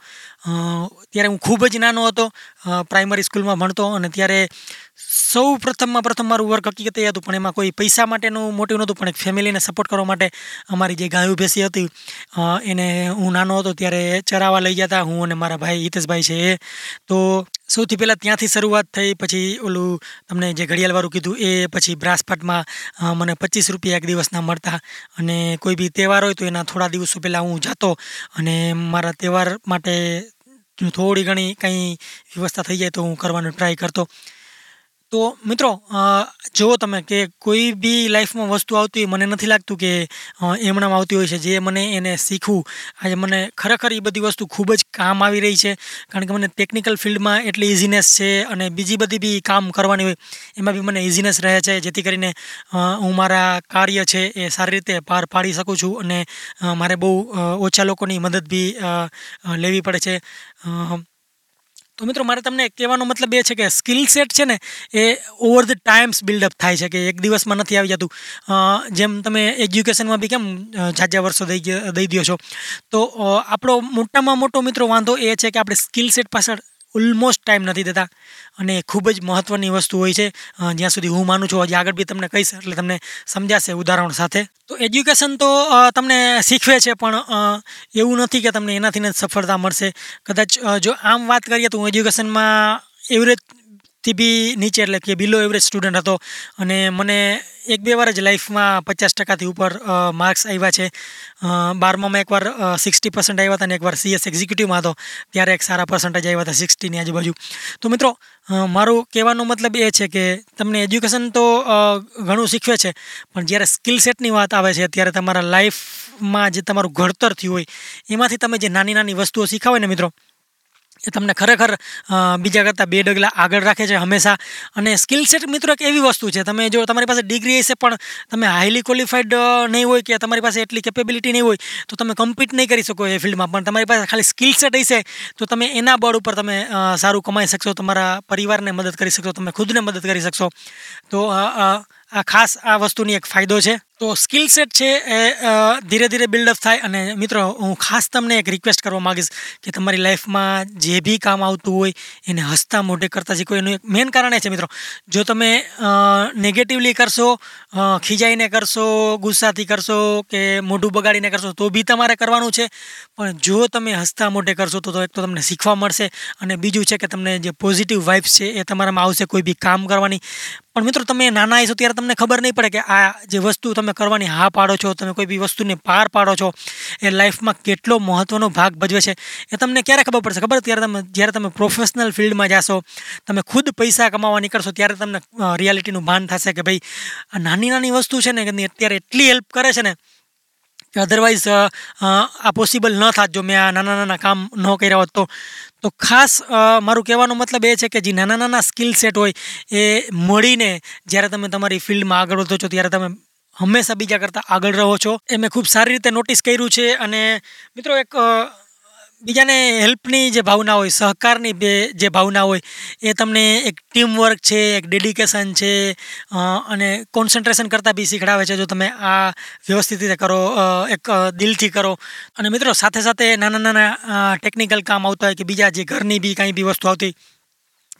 ત્યારે 1.12 1.28
હું 1.28 1.40
ખૂબ 1.40 1.66
જ 1.68 1.78
નાનો 1.78 2.08
હતો. 2.08 2.26
પ્રાઇમરી 2.90 3.24
સ્કૂલમાં 3.24 3.60
ભણતો 3.60 3.88
અને 3.90 4.10
ત્યારે 4.10 4.40
સૌ 5.02 5.58
પ્રથમમાં 5.58 6.04
પ્રથમ 6.06 6.28
મારું 6.30 6.50
વર્ક 6.52 6.68
હકીકત 6.72 6.98
એ 6.98 7.10
હતું, 7.10 7.24
પણ 7.26 7.36
એમાં 7.40 7.54
કોઈ 7.54 7.72
પૈસા 7.72 8.06
માટેનું 8.08 8.54
મોટિવ 8.56 8.78
નહોતું, 8.78 8.98
પણ 9.00 9.12
એક 9.12 9.18
ફેમિલીને 9.18 9.60
સપોર્ટ 9.60 9.90
કરવા 9.92 10.06
માટે 10.06 10.28
અમારી 10.74 10.98
જે 11.02 11.08
ગાયું 11.10 11.38
ભેંસી 11.40 11.66
હતી 11.68 11.88
એને 12.72 12.88
હું 13.20 13.34
નાનો 13.36 13.60
હતો 13.60 13.74
ત્યારે 13.74 14.22
ચરાવવા 14.30 14.62
લઈ 14.66 14.78
જતા, 14.80 15.04
હું 15.10 15.24
અને 15.26 15.36
મારા 15.42 15.58
ભાઈ 15.64 15.84
હિતેશભાઈ 15.86 16.28
છે 16.30 16.38
એ. 16.52 16.58
તો 17.10 17.18
સૌથી 17.68 17.98
પહેલાં 18.02 18.22
ત્યાંથી 18.24 18.52
શરૂઆત 18.56 18.88
થઈ, 18.96 19.16
પછી 19.22 19.60
ઓલું 19.68 20.00
તમને 20.28 20.54
જે 20.60 20.68
ઘડિયાળવાળું 20.72 21.14
કીધું 21.16 21.38
એ, 21.48 21.68
પછી 21.74 21.96
બ્રાસપાટમાં 22.04 22.64
મને 23.20 23.36
પચીસ 23.42 23.70
રૂપિયા 23.74 24.02
એક 24.02 24.10
દિવસના 24.10 24.44
મળતા. 24.50 24.80
અને 25.20 25.38
કોઈ 25.64 25.80
બી 25.80 25.90
તહેવાર 25.90 26.24
હોય 26.26 26.36
તો 26.36 26.46
એના 26.52 26.64
થોડા 26.64 26.92
દિવસો 26.94 27.24
પહેલાં 27.24 27.48
હું 27.48 27.64
જતો 27.66 27.96
અને 28.38 28.56
મારા 28.94 29.16
તહેવાર 29.24 29.50
માટે 29.66 29.96
થોડી 30.98 31.26
ઘણી 31.26 31.50
કંઈ 31.62 31.98
વ્યવસ્થા 32.36 32.68
થઈ 32.68 32.80
જાય 32.84 32.96
તો 32.96 33.08
હું 33.08 33.18
કરવાનો 33.18 33.52
ટ્રાય 33.52 33.82
કરતો. 33.82 34.06
તો 35.12 35.22
મિત્રો 35.46 35.70
જુઓ 36.54 36.76
તમે 36.78 37.00
કે 37.04 37.18
કોઈ 37.38 37.72
બી 37.76 38.08
લાઈફમાં 38.08 38.50
વસ્તુ 38.50 38.78
આવતી 38.78 39.06
મને 39.06 39.26
નથી 39.26 39.50
લાગતું 39.52 39.78
કે 39.78 39.90
એમણામાં 40.62 41.00
આવતી 41.00 41.18
હોય 41.18 41.28
છે. 41.28 41.40
જે 41.40 41.60
મને 41.60 41.84
એને 41.98 42.14
શીખવું, 42.18 42.62
આજે 43.02 43.16
મને 43.16 43.40
ખરેખર 43.58 43.92
એ 43.92 44.00
બધી 44.00 44.24
વસ્તુ 44.26 44.48
ખૂબ 44.48 44.72
જ 44.74 44.86
કામ 44.94 45.24
આવી 45.24 45.44
રહી 45.46 45.60
છે. 45.64 45.74
કારણ 46.12 46.28
કે 46.28 46.34
મને 46.34 46.50
ટેકનિકલ 46.50 46.96
ફિલ્ડમાં 46.96 47.44
એટલી 47.44 47.72
ઇઝીનેસ 47.76 48.14
છે 48.16 48.30
અને 48.46 48.66
બીજી 48.72 49.00
બધી 49.04 49.20
બી 49.20 49.42
કામ 49.42 49.70
કરવાની 49.72 50.08
હોય, 50.08 50.18
એમાં 50.58 50.76
બી 50.76 50.88
મને 50.88 51.04
ઇઝીનેસ 51.04 51.42
રહે 51.42 51.54
છે. 51.62 51.76
જેથી 51.82 52.08
કરીને 52.08 52.32
હું 53.04 53.14
મારા 53.16 53.52
કાર્ય 53.70 54.06
છે 54.06 54.24
એ 54.36 54.50
સારી 54.50 54.80
રીતે 54.80 55.04
પાર 55.04 55.24
પાડી 55.28 55.54
શકું 55.54 55.78
છું 55.78 56.00
અને 56.02 56.20
મારે 56.78 56.96
બહુ 56.96 57.12
ઓછા 57.60 57.84
લોકોની 57.86 58.20
મદદ 58.20 58.46
બી 58.48 58.70
લેવી 59.58 59.82
પડે 59.82 60.00
છે. 60.00 60.16
તો 62.02 62.08
મિત્રો, 62.10 62.24
મારે 62.26 62.42
તમને 62.42 62.66
કહેવાનો 62.72 63.06
મતલબ 63.06 63.34
એ 63.40 63.42
છે 63.50 63.56
કે 63.56 63.68
સ્કિલ 63.70 64.02
સેટ 64.14 64.34
છે 64.38 64.46
ને, 64.46 64.58
એ 64.94 65.04
over 65.50 65.64
the 65.70 65.82
times 65.82 66.24
build up 66.26 66.56
થાય 66.58 66.82
છે 66.82 66.90
કે 66.94 67.00
એક 67.12 67.22
દિવસમાં 67.22 67.62
નથી 67.62 67.78
આવી 67.78 67.94
જતું. 67.94 68.12
જેમ 69.00 69.22
તમે 69.22 69.44
એજ્યુકેશનમાં 69.66 70.22
બી 70.24 70.32
કેમ 70.34 70.48
ઝાઝા 70.98 71.24
વર્ષો 71.28 71.50
દઈ 71.52 71.62
દઈ 72.00 72.08
દો 72.16 72.26
છો. 72.30 72.38
તો 72.92 73.00
આપણો 73.22 73.80
મોટામાં 73.98 74.42
મોટો 74.44 74.66
મિત્રો 74.68 74.90
વાંધો 74.94 75.18
એ 75.20 75.36
છે 75.36 75.54
કે 75.54 75.64
આપણે 75.64 75.78
સ્કિલ 75.86 76.10
સેટ 76.18 76.32
પાછળ 76.34 76.62
ઓલમોસ્ટ 76.96 77.42
ટાઈમ 77.44 77.64
નથી 77.64 77.88
દેતા. 77.90 78.08
અને 78.60 78.76
ખૂબ 78.90 79.06
જ 79.12 79.22
મહત્ત્વની 79.24 79.72
વસ્તુ 79.76 80.00
હોય 80.02 80.14
છે. 80.14 80.28
જ્યાં 80.76 80.94
સુધી 80.96 81.14
હું 81.16 81.26
માનું 81.26 81.48
છું, 81.52 81.64
હજી 81.64 81.78
આગળ 81.80 81.98
બી 82.00 82.10
તમને 82.10 82.28
કહીશ, 82.28 82.54
એટલે 82.54 82.76
તમને 82.76 82.98
સમજાશે 83.28 83.72
ઉદાહરણ 83.82 84.18
સાથે. 84.20 84.42
તો 84.68 84.74
એજ્યુકેશન 84.78 85.38
તો 85.38 85.50
તમને 85.96 86.18
શીખવે 86.42 86.76
છે, 86.80 86.94
પણ 86.94 87.16
એવું 87.96 88.18
નથી 88.18 88.44
કે 88.44 88.52
તમને 88.52 88.76
એનાથી 88.76 89.06
જ 89.06 89.16
સફળતા 89.16 89.58
મળશે. 89.58 89.90
કદાચ 90.26 90.60
જો 90.84 90.92
આમ 91.04 91.28
વાત 91.32 91.44
કરીએ 91.48 91.72
તો 91.72 91.82
હું 91.82 91.92
એજ્યુકેશનમાં 91.92 92.84
એવરેજ 93.12 93.40
થી 94.04 94.16
બી 94.20 94.56
નીચે 94.58 94.82
એટલે 94.84 95.00
કે 95.00 95.16
બિલો 95.16 95.42
એવરેજ 95.46 95.64
સ્ટુડન્ટ 95.68 96.02
હતો. 96.02 96.16
અને 96.60 96.78
મને 96.90 97.18
એક 97.74 97.82
બે 97.86 97.94
વાર 97.94 98.10
જ 98.10 98.22
લાઈફમાં 98.26 98.84
પચાસ 98.86 99.14
ટકાથી 99.14 99.50
ઉપર 99.54 99.72
માર્ક્સ 100.22 100.44
આવ્યા 100.48 100.76
છે. 100.78 100.86
બારમામાં 101.82 102.24
એકવાર 102.26 102.46
સિક્સટી 102.84 103.14
પર્સન્ટ 103.16 103.40
આવ્યા 103.40 103.58
હતા 103.58 103.68
અને 103.70 103.78
એકવાર 103.78 103.96
સીએસ 104.04 104.26
એક્ઝિક્યુટિવમાં 104.30 104.82
હતો. 104.82 104.94
ત્યારે 105.34 105.54
એક 105.58 105.64
સારા 105.68 105.86
પર્સન્ટેજ 105.92 106.26
આવ્યા 106.26 106.46
હતા 106.46 106.62
સિક્સટીની 106.62 107.02
આજુબાજુ. 107.02 107.34
તો 107.82 107.90
મિત્રો 107.94 108.12
મારું 108.76 109.06
કહેવાનો 109.14 109.46
મતલબ 109.46 109.76
એ 109.78 109.92
છે 109.98 110.08
કે 110.08 110.24
તમને 110.58 110.84
એજ્યુકેશન 110.86 111.30
તો 111.38 111.46
ઘણું 112.28 112.50
શીખવે 112.54 112.76
છે, 112.84 112.92
પણ 113.34 113.46
જ્યારે 113.46 113.68
સ્કિલ 113.76 113.98
સેટની 114.00 114.34
વાત 114.38 114.54
આવે 114.54 114.74
છે, 114.74 114.88
ત્યારે 114.88 115.12
તમારા 115.12 115.46
લાઈફમાં 115.54 116.50
જે 116.52 116.62
તમારું 116.66 116.98
ઘડતર 117.00 117.34
થયું 117.40 117.54
હોય, 117.56 117.70
એમાંથી 118.10 118.42
તમે 118.42 118.58
જે 118.58 118.70
નાની 118.70 118.98
નાની 118.98 119.18
વસ્તુઓ 119.22 119.46
શીખાવે 119.46 119.80
ને 119.80 119.92
મિત્રો 119.94 120.10
એ 121.08 121.12
તમને 121.14 121.34
ખરેખર 121.34 121.72
બીજા 122.44 122.64
કરતાં 122.68 122.90
બે 122.94 123.04
ડગલા 123.06 123.32
આગળ 123.44 123.64
રાખે 123.68 123.86
છે 123.90 123.98
હંમેશા. 124.04 124.38
અને 124.78 124.92
સ્કિલ 125.04 125.26
સેટ 125.32 125.48
મિત્રો 125.54 125.74
એક 125.74 125.82
એવી 125.90 126.04
વસ્તુ 126.06 126.32
છે, 126.36 126.44
તમે 126.50 126.70
જો 126.74 126.86
તમારી 126.86 127.10
પાસે 127.12 127.24
ડિગ્રી 127.26 127.60
હશે 127.62 127.76
પણ 127.82 127.98
તમે 128.32 128.48
હાઈલી 128.56 128.86
ક્વોલિફાઈડ 128.90 129.34
નહીં 129.74 129.88
હોય 129.92 130.06
કે 130.08 130.20
તમારી 130.24 130.46
પાસે 130.48 130.62
એટલી 130.66 130.86
કેપેબિલિટી 130.88 131.34
નહીં 131.36 131.48
હોય, 131.48 131.60
તો 131.90 131.96
તમે 132.00 132.14
કમ્પીટ 132.20 132.54
નહીં 132.58 132.70
કરી 132.72 132.86
શકો 132.90 133.08
એ 133.08 133.18
ફિલ્ડમાં 133.24 133.52
પણ 133.52 133.70
તમારી 133.70 133.90
પાસે 133.92 134.06
ખાલી 134.12 134.30
સ્કિલ 134.32 134.54
સેટ 134.62 134.78
હશે, 134.82 135.00
તો 135.38 135.50
તમે 135.50 135.72
એના 135.82 135.98
બળ 135.98 136.22
ઉપર 136.22 136.38
તમે 136.42 136.58
સારું 137.04 137.26
કમાઈ 137.26 137.50
શકશો, 137.54 137.74
તમારા 137.82 138.12
પરિવારને 138.30 138.72
મદદ 138.72 138.96
કરી 139.00 139.16
શકશો, 139.18 139.34
તમે 139.40 139.52
ખુદને 139.58 139.82
મદદ 139.82 140.06
કરી 140.06 140.26
શકશો. 140.28 140.50
તો 141.12 141.26
આ 141.34 142.24
ખાસ 142.32 142.58
આ 142.62 142.78
વસ્તુની 142.84 143.18
એક 143.18 143.26
ફાયદો 143.34 143.58
છે. 143.66 143.80
તો 144.02 144.16
સ્કિલ 144.16 144.48
સેટ 144.50 144.72
છે 144.74 144.88
એ 145.16 145.18
ધીરે 145.90 146.08
ધીરે 146.10 146.28
બિલ્ડઅપ 146.34 146.58
થાય 146.58 146.82
અને 146.88 147.14
મિત્રો, 147.22 147.42
હું 147.62 147.76
ખાસ 147.78 148.10
તમને 148.10 148.40
એક 148.42 148.48
રિક્વેસ્ટ 148.54 148.82
કરવા 148.82 149.02
માગીશ 149.08 149.30
કે 149.62 149.74
તમારી 149.76 150.02
લાઈફમાં 150.02 150.72
જે 150.86 151.02
બી 151.06 151.20
કામ 151.26 151.44
આવતું 151.46 151.76
હોય, 151.78 151.94
એને 152.26 152.42
હસતા 152.42 152.82
મોઢે 152.82 153.10
કરતા 153.16 153.38
શીખો. 153.38 153.60
એનું 153.62 153.78
એક 153.78 153.86
મેઇન 153.86 154.10
કારણ 154.16 154.34
એ 154.34 154.40
છે 154.42 154.50
મિત્રો, 154.50 154.70
જો 155.08 155.22
તમે 155.24 155.52
નેગેટિવલી 156.46 156.96
કરશો 156.98 157.28
ખીજાઈને 158.08 158.48
કરશો, 158.50 158.88
ગુસ્સાથી 159.22 159.68
કરશો 159.70 160.00
કે 160.26 160.42
મોઢું 160.72 160.96
બગાડીને 160.98 161.30
કરશો, 161.30 161.54
તો 161.54 161.70
બી 161.70 161.86
તમારે 161.86 162.18
કરવાનું 162.18 162.52
છે. 162.52 162.66
પણ 163.16 163.38
જો 163.38 163.70
તમે 163.70 163.94
હસતા 164.02 164.32
મોઢે 164.34 164.58
કરશો, 164.58 164.82
તો 164.82 164.98
એક 165.06 165.14
તો 165.14 165.28
તમને 165.28 165.46
શીખવા 165.46 165.78
મળશે 165.78 166.10
અને 166.42 166.58
બીજું 166.58 166.90
છે 166.90 166.98
કે 166.98 167.12
તમને 167.14 167.38
જે 167.46 167.54
પોઝિટિવ 167.54 168.02
વાઇબ્સ 168.10 168.42
છે 168.42 168.50
એ 168.58 168.66
તમારામાં 168.66 169.06
આવશે 169.06 169.30
કોઈ 169.30 169.46
બી 169.46 169.58
કામ 169.62 169.86
કરવાની. 169.86 170.22
પણ 170.74 170.86
મિત્રો, 170.88 171.06
તમે 171.06 171.30
નાના 171.30 171.62
હશો 171.62 171.78
ત્યારે 171.78 171.94
તમને 171.94 172.16
ખબર 172.18 172.42
નહીં 172.42 172.58
પડે 172.58 172.70
કે 172.74 172.82
આ 172.98 173.14
જે 173.30 173.40
વસ્તુ 173.46 173.78
તમે 173.78 173.91
કરવાની 174.00 174.30
હા 174.36 174.50
પાડો 174.58 174.76
છો, 174.82 174.94
તમે 174.94 175.14
કોઈ 175.18 175.30
બી 175.32 175.42
વસ્તુને 175.44 175.76
પાર 175.88 176.06
પાડો 176.16 176.36
છો, 176.42 176.52
એ 177.02 177.12
લાઈફમાં 177.12 177.58
કેટલો 177.68 178.00
મહત્ત્વનો 178.00 178.50
ભાગ 178.58 178.80
ભજવે 178.82 179.02
છે, 179.08 179.14
એ 179.52 179.62
તમને 179.62 179.86
ક્યારે 179.88 180.08
ખબર 180.08 180.22
પડશે? 180.26 180.44
ખબર 180.46 180.64
ત્યારે 180.68 180.86
તમે, 180.86 181.04
જ્યારે 181.18 181.36
તમે 181.38 181.50
પ્રોફેશનલ 181.60 182.16
ફિલ્ડમાં 182.18 182.54
જાશો, 182.54 182.80
તમે 183.28 183.42
ખુદ 183.52 183.74
પૈસા 183.82 184.10
કમાવા 184.14 184.44
નીકળશો, 184.46 184.78
ત્યારે 184.80 184.96
તમને 185.02 185.20
રિયાલિટીનું 185.62 186.08
ભાન 186.10 186.32
થશે 186.32 186.56
કે 186.58 186.66
ભાઈ, 186.68 186.82
આ 187.34 187.46
નાની 187.48 187.74
નાની 187.76 187.94
વસ્તુ 187.98 188.24
છે 188.24 188.32
ને 188.32 188.48
અત્યારે 188.72 189.02
એટલી 189.04 189.30
હેલ્પ 189.32 189.48
કરે 189.58 189.72
છે 189.78 189.86
ને, 189.88 189.96
કે 190.94 191.00
અધરવાઇઝ 191.00 191.48
આ 191.48 192.52
પોસિબલ 192.56 192.92
ન 192.92 193.04
થાત. 193.16 193.32
જો 193.36 193.42
મેં 193.50 193.60
આ 193.60 193.72
નાના 193.72 193.96
નાના 194.00 194.20
કામ 194.20 194.40
ન 194.60 194.66
કર્યા 194.80 195.02
હોત 195.02 195.12
તો 195.18 195.24
તો 195.82 195.90
ખાસ 196.06 196.34
મારું 196.88 197.06
કહેવાનો 197.08 197.38
મતલબ 197.40 197.66
એ 197.70 197.76
છે 197.82 197.88
કે 197.94 198.02
જે 198.06 198.12
નાના 198.18 198.40
નાના 198.42 198.68
સ્કિલ 198.70 198.92
સેટ 199.02 199.16
હોય, 199.16 199.34
એ 199.72 199.82
મળીને 200.28 200.70
જ્યારે 201.08 201.32
તમે 201.32 201.48
તમારી 201.54 201.80
ફિલ્ડમાં 201.80 202.20
આગળ 202.22 202.44
વધો 202.44 202.58
છો, 202.62 202.72
ત્યારે 202.74 202.92
તમે 202.92 203.08
હંમેશા 203.62 204.00
બીજા 204.02 204.22
કરતાં 204.24 204.50
આગળ 204.50 204.80
રહો 204.80 204.98
છો. 205.04 205.14
એ 205.30 205.38
મેં 205.38 205.54
ખૂબ 205.54 205.68
સારી 205.76 205.96
રીતે 205.96 206.12
નોટિસ 206.12 206.42
કર્યું 206.42 206.74
છે 206.78 206.88
અને 207.06 207.22
મિત્રો 207.76 207.98
એક 208.04 208.12
બીજાને 209.24 209.56
હેલ્પની 209.82 210.32
જે 210.36 210.42
ભાવના 210.42 210.76
હોય, 210.80 210.92
સહકારની 210.92 211.54
બે 211.54 211.72
જે 211.94 212.10
ભાવના 212.10 212.46
હોય, 212.50 212.62
એ 213.08 213.12
તમને 213.14 213.44
એક 213.70 213.82
ટીમ 213.82 214.16
વર્ક 214.18 214.40
છે, 214.50 214.62
એક 214.78 214.86
ડેડિકેશન 214.90 215.52
છે 215.60 215.70
અને 216.74 216.88
કોન્સન્ટ્રેશન 217.18 217.70
કરતાં 217.74 217.98
બી 218.00 218.10
શીખડાવે 218.12 218.48
છે 218.50 218.58
જો 218.62 218.66
તમે 218.66 218.88
આ 219.10 219.30
વ્યવસ્થિત 219.68 220.02
રીતે 220.02 220.18
કરો 220.24 220.40
એક 220.96 221.12
દિલથી 221.38 221.70
કરો. 221.70 221.94
અને 222.38 222.50
મિત્રો 222.50 222.74
સાથે 222.82 223.02
સાથે 223.08 223.28
નાના 223.44 223.62
નાના 223.68 224.26
ટેકનિકલ 224.42 224.82
કામ 224.90 225.06
આવતા 225.06 225.30
હોય 225.30 225.40
કે 225.42 225.50
બીજા 225.52 225.72
જે 225.78 225.86
ઘરની 225.86 226.20
બી 226.26 226.36
કાંઈ 226.40 226.58
બી 226.58 226.68
વસ્તુ 226.70 226.90
આવતી 226.90 227.14